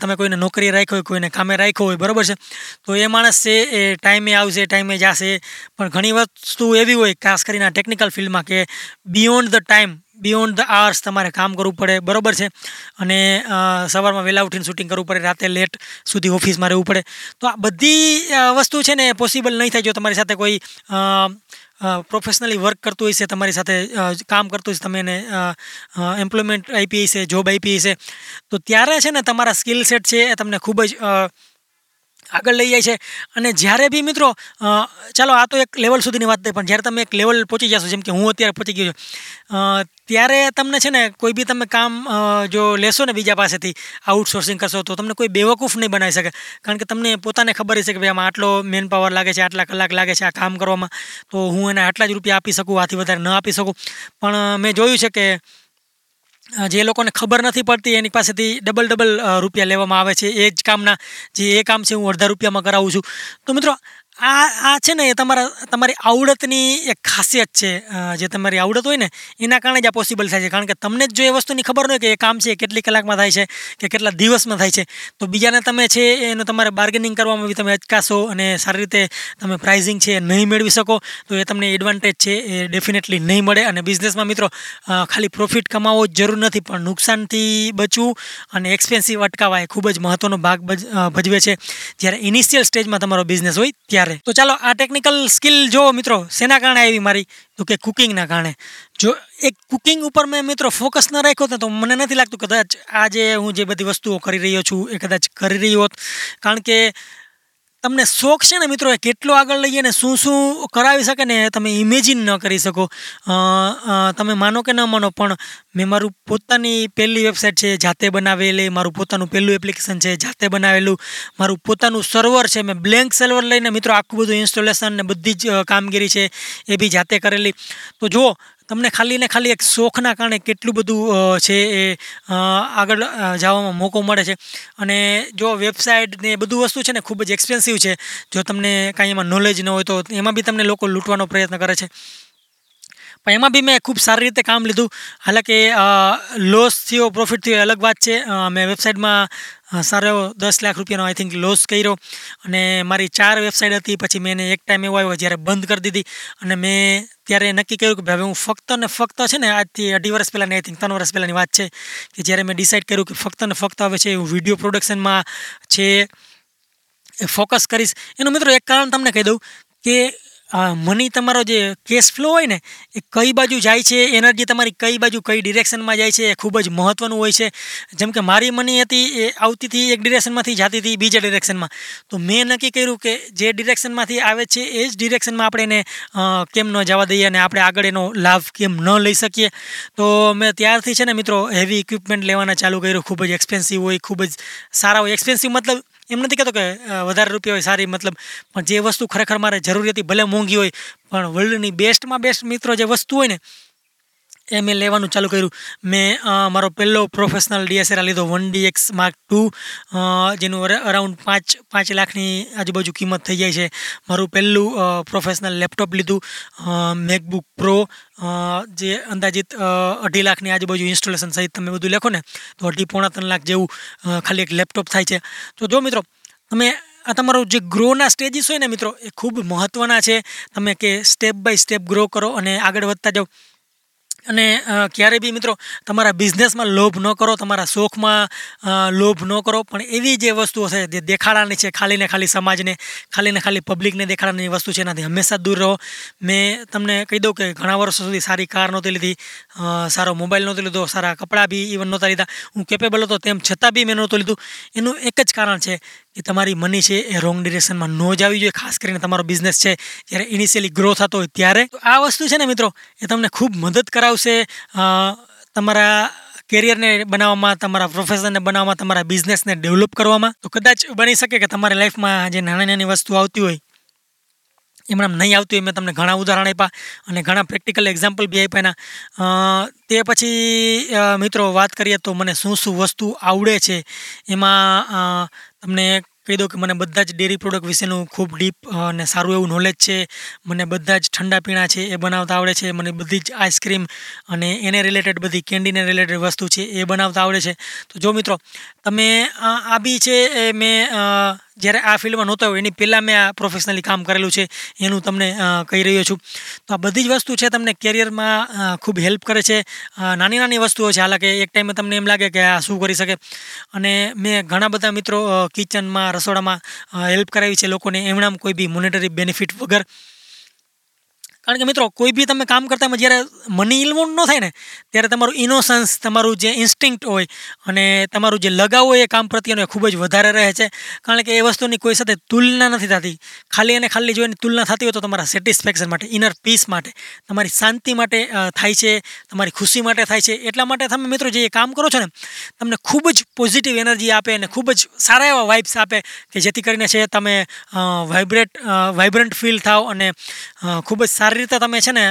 [0.00, 2.36] તમે કોઈને નોકરી રાખ્યો હોય, કોઈને કામે રાખ્યો હોય, બરાબર છે?
[2.84, 5.30] તો એ માણસ છે, એ ટાઈમે આવશે, ટાઈમે જશે.
[5.76, 8.66] પણ ઘણી વસ્તુ એવી હોય, ખાસ કરીને ટેકનિકલ ફિલ્ડમાં કે
[9.06, 12.48] beyond the time beyond the hours તમારે કામ કરવું પડે, બરાબર છે?
[12.98, 13.18] અને
[13.88, 17.02] સવારમાં વહેલા ઉઠીને શૂટિંગ કરવું પડે, રાતે લેટ સુધી ઓફિસમાં રહેવું પડે.
[17.40, 18.04] તો આ બધી
[18.58, 20.58] વસ્તુ છે ને પોસિબલ નહીં થાય જો તમારી સાથે કોઈ
[22.10, 23.76] પ્રોફેશનલી વર્ક કરતું છે, તમારી સાથે
[24.26, 25.16] કામ કરતું હોય તમે એને
[26.24, 27.92] એમ્પ્લોયમેન્ટ આપી હશે જોબ આપી હશે,
[28.50, 30.90] તો ત્યારે છે ને તમારા સ્કિલ સેટ છે એ તમને ખૂબ જ
[32.36, 32.94] આગળ લઈ જાય છે.
[33.36, 34.28] અને જ્યારે બી મિત્રો
[35.18, 37.88] ચાલો આ તો એક લેવલ સુધીની વાત થઈ, પણ જ્યારે તમે એક લેવલ પહોંચી જશો,
[37.92, 41.92] જેમ કે હું અત્યારે પહોંચી ગયો છું ત્યારે તમને છે ને કોઈ બી તમે કામ
[42.54, 43.74] જો લેશો ને બીજા પાસેથી
[44.12, 46.32] આઉટસોર્સિંગ કરશો, તો તમને કોઈ બેવકૂફ નહીં બનાવી શકે.
[46.64, 49.68] કારણ કે તમને પોતાને ખબર છે કે ભાઈ આમાં આટલો મેન પાવર લાગે છે, આટલા
[49.70, 50.92] કલાક લાગે છે આ કામ કરવામાં,
[51.30, 53.76] તો હું એને આટલા જ રૂપિયા આપી શકું, આથી વધારે ન આપી શકું.
[54.20, 55.26] પણ મેં જોયું છે કે
[56.48, 60.28] જે લોકોને ખબર નથી પડતી એની પાસેથી ડબલ ડબલ રૂપિયા લેવામાં આવે છે.
[60.28, 60.96] એ જ કામના,
[61.34, 63.04] જે એ કામ છે, હું અડધા રૂપિયામાં કરાવું છું.
[63.46, 63.76] તો મિત્રો
[64.18, 67.68] આ આ છે ને એ તમારા, તમારી આવડતની એક ખાસિયત છે
[68.20, 70.50] જે તમારી આવડત હોય ને, એના કારણે જ આ પોસિબલ થાય છે.
[70.50, 73.18] કારણ કે તમને જ જો એ વસ્તુની ખબર હોય કે એ કામ છે કેટલી કલાકમાં
[73.20, 73.44] થાય છે,
[73.78, 74.84] કે કેટલા દિવસમાં થાય છે,
[75.18, 79.06] તો બીજાને તમે છે એનું તમારે બાર્ગેનિંગ કરવામાં બી તમે અચકાશો અને સારી રીતે
[79.38, 83.62] તમે પ્રાઇઝિંગ છે નહીં મેળવી શકો, તો એ તમને એડવાન્ટેજ છે, એ ડેફિનેટલી નહીં મળે.
[83.70, 84.50] અને બિઝનેસમાં મિત્રો
[85.12, 88.18] ખાલી પ્રોફિટ કમાવો જરૂર નથી, પણ નુકસાનથી બચવું
[88.52, 90.66] અને એક્સપેન્સિવ અટકાવવા એ ખૂબ જ મહત્ત્વનો ભાગ
[91.14, 91.54] ભજવે છે.
[92.00, 96.26] જ્યારે ઇનિશિયલ સ્ટેજમાં તમારો બિઝનેસ હોય, ત્યારે ત્યારે તો ચાલો આ ટેકનિકલ સ્કિલ જો મિત્રો,
[96.30, 97.26] શેના કારણે આવી મારી?
[97.56, 98.54] તો કે કુકિંગના કારણે.
[99.00, 103.34] જો એક કુકિંગ ઉપર મેં મિત્રો ફોકસ ન રાખ્યો તો મને નથી લાગતું કદાચ આજે
[103.34, 105.92] હું જે બધી વસ્તુઓ કરી રહ્યો છું એ કદાચ કરી રહ્યો હોત.
[106.40, 106.78] કારણ કે
[107.88, 111.36] તમને શોખ છે ને મિત્રો, એ કેટલો આગળ લઈએ ને શું શું કરાવી શકે ને
[111.50, 112.84] તમે ઇમેજિન ન કરી શકો.
[114.18, 115.36] તમે માનો કે ન માનો, પણ
[115.74, 121.00] મેં મારું પોતાની પહેલી વેબસાઇટ છે, જાતે બનાવેલી, મારું પોતાનું પહેલું એપ્લિકેશન છે, જાતે બનાવેલું,
[121.40, 125.64] મારું પોતાનું સર્વર છે, મેં બ્લેન્ક સર્વર લઈને મિત્રો આખું બધું ઇન્સ્ટોલેશન ને બધી જ
[125.64, 126.28] કામગીરી છે,
[126.68, 127.56] એ બી જાતે કરેલી.
[128.00, 128.36] તો જુઓ
[128.68, 131.00] તમને ખાલી ને ખાલી એક શોખના કારણે કેટલું બધું
[131.40, 131.82] છે એ
[132.76, 133.02] આગળ
[133.38, 134.34] જવામાં મોકો મળે છે.
[134.78, 134.98] અને
[135.34, 137.92] જો વેબસાઇટ ને બધું વસ્તુ છે ને ખૂબ જ એક્સપેન્સિવ છે.
[138.32, 141.74] જો તમને કાંઈ એમાં નોલેજ ન હોય તો એમાં બી તમને લોકો લૂંટવાનો પ્રયત્ન કરે
[141.74, 141.86] છે.
[143.24, 144.88] પણ એમાં બી મેં ખૂબ સારી રીતે કામ લીધું.
[145.26, 145.58] હાલાકે
[146.52, 148.14] લોસ થયો પ્રોફિટ થયો અલગ વાત છે.
[148.54, 149.28] મેં વેબસાઇટમાં
[149.90, 151.94] સારો એવો દસ લાખ રૂપિયાનો આઈ થિંક લોસ કર્યો.
[152.44, 153.96] અને મારી ચાર વેબસાઇટ હતી.
[154.02, 156.06] પછી મેં એને એક ટાઈમ એવો આવ્યો જ્યારે બંધ કરી દીધી.
[156.42, 160.14] અને મેં ત્યારે નક્કી કર્યું કે હવે હું ફક્ત ને ફક્ત છે ને, આજથી અઢી
[160.14, 161.68] વર્ષ પહેલાંની આઈ થિંક ત્રણ વર્ષ પહેલાંની વાત છે
[162.14, 165.28] કે જ્યારે મેં ડિસાઇડ કર્યું કે ફક્ત ને ફક્ત હવે છે, હું વીડિયો પ્રોડક્શનમાં
[165.74, 165.88] છે,
[167.18, 167.94] એ ફોકસ કરીશ.
[168.20, 169.38] એનું મિત્રો એક કારણ તમને કહી દઉં
[169.84, 169.96] કે
[170.50, 172.60] મની તમારો જે કેશ ફ્લો હોય ને,
[172.96, 176.60] એ કઈ બાજુ જાય છે એનર્જી તમારી કઈ બાજુ, કઈ ડિરેક્શનમાં જાય છે, એ ખૂબ
[176.60, 177.48] જ મહત્ત્વનું હોય છે.
[177.94, 181.70] જેમ કે મારી મની હતી, એ આવતી હતી એક ડિરેક્શનમાંથી જતી હતી બીજા ડિરેક્શનમાં
[182.08, 185.84] તો મેં નક્કી કર્યું કે જે ડિરેક્શનમાંથી આવે છે, એ જ ડિરેક્શનમાં આપણે એને
[186.54, 189.50] કેમ ન જવા દઈએ અને આપણે આગળ એનો લાભ કેમ ન લઈ શકીએ.
[189.96, 193.04] તો મેં ત્યારથી છે ને મિત્રો હેવી ઇક્વિપમેન્ટ લેવાના ચાલુ કર્યું.
[193.04, 194.32] ખૂબ જ એક્સપેન્સિવ હોય, ખૂબ જ
[194.72, 195.12] સારા હોય.
[195.12, 196.64] એક્સપેન્સિવ મતલબ એમ નથી કહેતો કે
[197.08, 198.16] વધારે રૂપિયા હોય, સારી, મતલબ,
[198.54, 200.72] પણ જે વસ્તુ ખરેખર મારે જરૂરી હતી ભલે મોંઘી હોય,
[201.10, 203.38] પણ વર્લ્ડની બેસ્ટમાં બેસ્ટ મિત્રો જે વસ્તુ હોય ને
[204.56, 205.52] એ મેં લેવાનું ચાલુ કર્યું.
[205.92, 206.18] મેં
[206.54, 209.40] મારો પહેલો પ્રોફેશનલ ડીએસએલઆર લીધો વન ડીએક્સ માર્ક ટુ
[210.42, 213.66] જેનું અરાઉન્ડ પાંચ પાંચ લાખની આજુબાજુ કિંમત થઈ જાય છે.
[214.08, 216.20] મારું પહેલું પ્રોફેશનલ લેપટોપ લીધું
[217.08, 217.76] મેકબુક પ્રો
[218.80, 219.58] જે અંદાજિત
[220.06, 222.20] અઢી લાખની આજુબાજુ ઇન્સ્ટોલેશન સહિત તમે બધું લખો ને,
[222.58, 223.68] તો અઢી પોણા ત્રણ લાખ જેવું
[224.26, 225.18] ખાલી એક લેપટોપ થાય છે.
[225.56, 226.02] તો જો મિત્રો,
[226.50, 226.68] તમે
[227.08, 230.16] આ તમારો જે ગ્રોના સ્ટેજીસ હોય ને મિત્રો, એ ખૂબ મહત્ત્વના છે.
[230.54, 233.26] તમે કે સ્ટેપ બાય સ્ટેપ ગ્રો કરો અને આગળ વધતા જાઓ.
[234.30, 234.46] અને
[234.94, 238.28] ક્યારેય બી મિત્રો તમારા બિઝનેસમાં લોભ ન કરો, તમારા શોખમાં
[239.00, 242.74] લોભ ન કરો, પણ એવી જે વસ્તુઓ છે, જે દેખાડાની છે ખાલી ને ખાલી સમાજને
[243.14, 245.72] ખાલી ને ખાલી પબ્લિકને દેખાડાની વસ્તુ છે, એનાથી હંમેશા દૂર રહો.
[246.20, 249.16] મેં તમને કહી દઉં કે ઘણા વર્ષો સુધી સારી કાર નહોતી લીધી
[249.96, 252.28] સારો મોબાઈલ નહોતો લીધો, સારા કપડાં બી ઇવન નહોતા લીધા.
[252.54, 254.38] હું કેપેબલ હતો તેમ છતાં બી મેં નહોતું લીધું.
[254.78, 255.80] એનું એક જ કારણ છે
[256.14, 259.56] કે તમારી મની છે એ રોંગ ડિરેક્શનમાં ન જ આવી જોઈએ, ખાસ કરીને તમારો બિઝનેસ
[259.62, 259.72] છે,
[260.08, 261.62] જ્યારે ઇનિશિયલી ગ્રો થતો હોય ત્યારે.
[261.82, 262.68] આ વસ્તુ છે ને મિત્રો,
[263.02, 264.17] એ તમને ખૂબ મદદ કરાવશે.
[264.18, 264.34] આવશે
[265.56, 266.10] તમારા
[266.50, 270.34] કેરિયરને બનાવવામાં, તમારા પ્રોફેશનને બનાવવામાં, તમારા બિઝનેસને ડેવલપ કરવામાં.
[270.42, 273.58] તો કદાચ બની શકે કે તમારી લાઈફમાં જે નાની નાની વસ્તુ આવતી હોય
[274.86, 276.70] એમણે નહીં આવતી હોય, મેં તમને ઘણા ઉદાહરણ આપ્યા
[277.08, 278.76] અને ઘણા પ્રેક્ટિકલ એક્ઝામ્પલ બી આપ્યા એના.
[279.88, 283.76] તે પછી મિત્રો વાત કરીએ તો મને શું શું વસ્તુ આવડે છે,
[284.28, 285.28] એમાં
[285.60, 285.86] તમને
[286.28, 289.76] કહી દઉં કે મને બધા જ ડેરી પ્રોડક્ટ વિશેનું ખૂબ ડીપ અને સારું એવું નોલેજ
[289.80, 289.96] છે.
[290.46, 292.72] મને બધા જ ઠંડા પીણા છે, એ બનાવતા આવડે છે.
[292.72, 293.84] મને બધી જ આઈસ્ક્રીમ
[294.28, 297.54] અને એને રિલેટેડ બધી કેન્ડીને રિલેટેડ વસ્તુ છે, એ બનાવતા આવડે છે.
[297.88, 298.38] તો જો મિત્રો,
[298.84, 299.08] તમે
[299.42, 300.88] આ બી છે એ મેં
[301.58, 304.44] જ્યારે આ ફિલ્ડમાં નહોતો એની પહેલાં મેં આ પ્રોફેશનલી કામ કરેલું છે,
[304.80, 305.28] એનું તમને
[305.70, 306.18] કહી રહ્યો છું.
[306.66, 309.58] તો આ બધી જ વસ્તુ છે તમને કેરિયરમાં ખૂબ હેલ્પ કરે છે.
[310.20, 311.00] નાની નાની વસ્તુઓ છે.
[311.00, 313.16] હાલાકે એક ટાઈમે તમને એમ લાગે કે આ શું કરી શકે?
[313.74, 315.18] અને મેં ઘણા બધા મિત્રો
[315.54, 316.60] કિચનમાં રસોડામાં
[317.12, 317.98] હેલ્પ કરાવી છે લોકોને.
[318.10, 319.84] એમણામ કોઈ બી મોનેટરી બેનિફિટ વગર.
[321.48, 323.18] કારણ કે મિત્રો, કોઈ બી તમે કામ કરતા જ્યારે
[323.50, 324.50] મની ઇન્વોલ્વ ન થાય ને,
[324.92, 327.26] ત્યારે તમારું ઇનોસન્સ તમારું જે ઇન્સ્ટિંક્ટ હોય
[327.66, 330.66] અને તમારું જે લગાવ હોય એ કામ પ્રત્યેનો એ ખૂબ જ વધારે રહે છે.
[331.04, 333.16] કારણ કે એ વસ્તુની કોઈ સાથે તુલના નથી થતી.
[333.50, 336.90] ખાલી અને ખાલી જો એની તુલના થતી હોય તો તમારા સેટિસ્ફેક્શન માટે ઇનર પીસ માટે,
[337.28, 338.18] તમારી શાંતિ માટે
[338.60, 338.92] થાય છે,
[339.30, 340.36] તમારી ખુશી માટે થાય છે.
[340.48, 342.08] એટલા માટે તમે મિત્રો જે કામ કરો છો ને,
[342.60, 346.66] તમને ખૂબ જ પોઝિટિવ એનર્જી આપે અને ખૂબ જ સારા એવા વાઇબ્સ આપે કે જેથી
[346.68, 347.34] કરીને છે તમે
[348.12, 348.62] વાઇબ્રેટ
[349.00, 350.12] વાઇબ્રન્ટ ફીલ થાવ અને
[350.84, 352.04] ખૂબ જ સારી રીતે તમે છે ને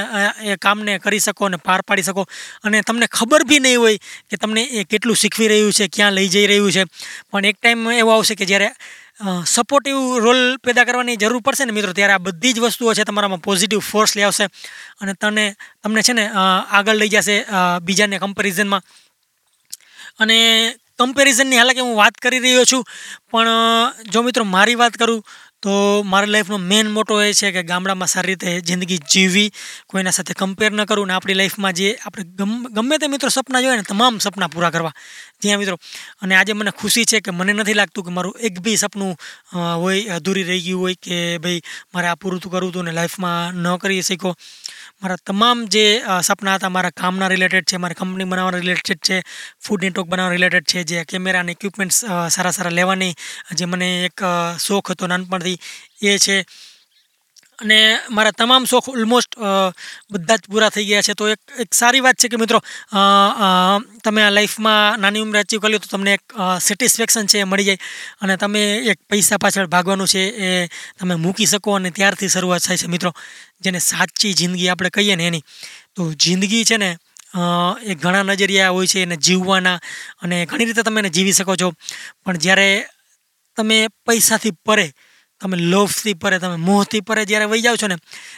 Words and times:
એ 0.44 0.56
કામને 0.66 0.98
કરી 1.04 1.20
શકો 1.20 1.48
અને 1.48 1.58
પાર 1.66 1.80
પાડી 1.88 2.06
શકો. 2.08 2.24
અને 2.64 2.82
તમને 2.82 3.06
ખબર 3.18 3.42
બી 3.50 3.60
નહીં 3.64 3.78
હોય 3.78 3.98
કે 4.30 4.36
તમને 4.36 4.62
એ 4.62 4.84
કેટલું 4.84 5.16
શીખવી 5.16 5.48
રહ્યું 5.48 5.72
છે, 5.72 5.88
ક્યાં 5.88 6.16
લઈ 6.18 6.28
જઈ 6.28 6.46
રહ્યું 6.46 6.72
છે. 6.72 6.84
પણ 7.30 7.50
એક 7.50 7.56
ટાઈમ 7.58 7.90
એવો 7.96 8.10
આવશે 8.16 8.34
કે 8.34 8.48
જ્યારે 8.52 8.70
સપોર્ટિવ 9.46 9.96
રોલ 10.24 10.40
પેદા 10.62 10.86
કરવાની 10.86 11.18
જરૂર 11.18 11.42
પડશે 11.42 11.64
ને 11.66 11.72
મિત્રો, 11.74 11.92
ત્યારે 11.92 12.14
આ 12.14 12.24
બધી 12.26 12.54
જ 12.54 12.58
વસ્તુઓ 12.62 12.94
છે 12.94 13.04
તમારામાં 13.04 13.42
પોઝિટિવ 13.42 13.80
ફોર્સ 13.82 14.14
લઈ 14.16 14.26
આવશે. 14.26 14.46
અને 15.00 15.12
તને, 15.14 15.46
તમને 15.82 16.02
છે 16.02 16.12
ને 16.14 16.24
આગળ 16.78 17.00
લઈ 17.02 17.10
જશે 17.14 17.36
બીજાને 17.86 18.18
કમ્પેરિઝનમાં 18.18 18.82
અને 20.18 20.38
કમ્પેરિઝનની 20.98 21.58
હાલાકી 21.58 21.84
હું 21.86 21.98
વાત 21.98 22.16
કરી 22.22 22.42
રહ્યો 22.44 22.64
છું, 22.66 22.82
પણ 23.30 23.50
જો 24.12 24.22
મિત્રો 24.22 24.44
મારી 24.46 24.78
વાત 24.80 24.94
કરું 25.00 25.20
તો 25.62 26.02
મારા 26.06 26.30
લાઈફનો 26.30 26.58
મેઇન 26.58 26.90
મોટો 26.90 27.18
એ 27.22 27.32
છે 27.34 27.50
કે 27.52 27.62
ગામડામાં 27.62 28.06
સારી 28.06 28.36
રીતે 28.38 28.60
જિંદગી 28.60 28.98
જીવવી, 29.12 29.50
કોઈના 29.90 30.14
સાથે 30.14 30.34
કમ્પેર 30.38 30.70
ન 30.72 30.84
કરવું 30.84 31.08
ને 31.10 31.14
આપણી 31.14 31.34
લાઈફમાં 31.34 31.74
જે 31.74 31.96
આપણે 32.06 32.24
ગમે 32.70 32.98
તે 32.98 33.08
મિત્રો 33.08 33.28
સપના 33.28 33.60
જોઈએ 33.60 33.80
ને 33.80 33.82
તમામ 33.82 34.20
સપના 34.22 34.48
પૂરા 34.48 34.70
કરવા. 34.70 34.94
જ્યાં 35.42 35.60
મિત્રો. 35.60 35.76
અને 36.22 36.34
આજે 36.34 36.52
મને 36.52 36.70
ખુશી 36.72 37.04
છે 37.04 37.20
કે 37.20 37.30
મને 37.30 37.52
નથી 37.54 37.78
લાગતું 37.78 38.04
કે 38.04 38.10
મારું 38.10 38.34
એક 38.40 38.58
બી 38.60 38.76
સપનું 38.76 39.14
હોય, 39.82 40.00
અધૂરી 40.16 40.46
રહી 40.50 40.62
ગયું 40.66 40.80
હોય 40.82 40.96
કે 40.98 41.18
ભાઈ 41.38 41.60
મારે 41.94 42.08
આ 42.10 42.16
પૂરું 42.16 42.40
કરવું 42.42 42.70
હતું 42.70 42.84
ને 42.84 42.92
લાઈફમાં 42.92 43.54
ન 43.54 43.66
કરી 43.78 44.02
શીખો 44.02 44.34
મારા 45.00 45.20
તમામ 45.24 45.58
જે 45.70 45.84
સપના 46.28 46.56
હતા, 46.58 46.72
મારા 46.74 46.94
કામના 47.00 47.30
રિલેટેડ 47.30 47.66
છે, 47.70 47.78
મારી 47.78 47.98
કંપની 48.00 48.26
બનાવવાના 48.26 48.62
રિલેટેડ 48.64 49.02
છે 49.06 49.16
ફૂડ 49.62 49.86
નેટવર્ક 49.86 50.08
બનાવવા 50.10 50.34
રિલેટેડ 50.34 50.66
છે, 50.66 50.82
જે 50.84 51.04
કેમેરા 51.06 51.42
અને 51.46 51.54
ઇક્વિપમેન્ટ્સ 51.54 51.98
સારા 52.34 52.54
સારા 52.58 52.74
લેવાની, 52.74 53.14
જે 53.54 53.66
મને 53.66 53.88
એક 54.10 54.18
શોખ 54.58 54.90
હતો 54.90 55.06
નાનપણથી, 55.06 55.58
એ 56.02 56.18
છે. 56.18 56.38
અને 57.58 57.78
મારા 58.16 58.34
તમામ 58.38 58.66
શોખ 58.70 58.88
ઓલમોસ્ટ 58.92 59.32
બધા 60.10 60.36
જ 60.36 60.42
પૂરા 60.50 60.70
થઈ 60.74 60.86
ગયા 60.90 61.06
છે. 61.06 61.14
તો 61.14 61.24
એક 61.28 61.40
એક 61.64 61.70
સારી 61.74 62.02
વાત 62.06 62.16
છે 62.20 62.28
કે 62.28 62.38
મિત્રો 62.42 62.60
તમે 64.04 64.22
આ 64.22 64.30
લાઈફમાં 64.30 65.00
નાની 65.02 65.22
ઉંમરે 65.24 65.40
અચીવ 65.42 65.60
કરી 65.62 65.74
લો 65.74 65.80
તો 65.82 65.90
તમને 65.94 66.14
એક 66.18 66.24
સેટિસ્ફેક્શન 66.60 67.26
છે 67.26 67.42
એ 67.42 67.48
મળી 67.50 67.68
જાય 67.68 67.80
અને 68.22 68.36
તમે 68.36 68.62
એક 68.92 68.98
પૈસા 69.10 69.38
પાછળ 69.42 69.66
ભાગવાનું 69.66 70.06
છે 70.06 70.22
એ 70.46 70.48
તમે 70.98 71.14
મૂકી 71.24 71.50
શકો 71.52 71.76
અને 71.76 71.90
ત્યારથી 71.90 72.30
શરૂઆત 72.30 72.62
થાય 72.62 72.78
છે 72.78 72.88
મિત્રો, 72.88 73.10
જેને 73.60 73.80
સાચી 73.82 74.32
જિંદગી 74.34 74.70
આપણે 74.70 74.90
કહીએ 74.90 75.16
ને 75.16 75.26
એની. 75.26 75.44
તો 75.94 76.02
જિંદગી 76.14 76.64
છે 76.64 76.78
ને 76.78 76.90
એ 77.84 77.94
ઘણા 78.02 78.24
નજરિયા 78.24 78.70
હોય 78.70 78.86
છે 78.86 79.02
એને 79.02 79.16
જીવવાના 79.18 79.78
અને 80.22 80.36
ઘણી 80.46 80.68
રીતે 80.68 80.82
તમે 80.82 81.00
એને 81.02 81.10
જીવી 81.10 81.34
શકો 81.34 81.56
છો. 81.56 81.68
પણ 82.24 82.38
જ્યારે 82.38 82.68
તમે 83.56 83.76
પૈસાથી 84.06 84.54
પરે 84.64 84.86
તમે 85.40 85.56
લોભથી 85.56 86.14
પરે, 86.14 86.38
તમે 86.38 86.56
મોહથી 86.56 87.00
પરે 87.00 87.24
જ્યારે 87.24 87.44
વહી 87.44 87.60
જાઓ 87.60 87.76
છો 87.76 87.86
ને, 87.86 87.96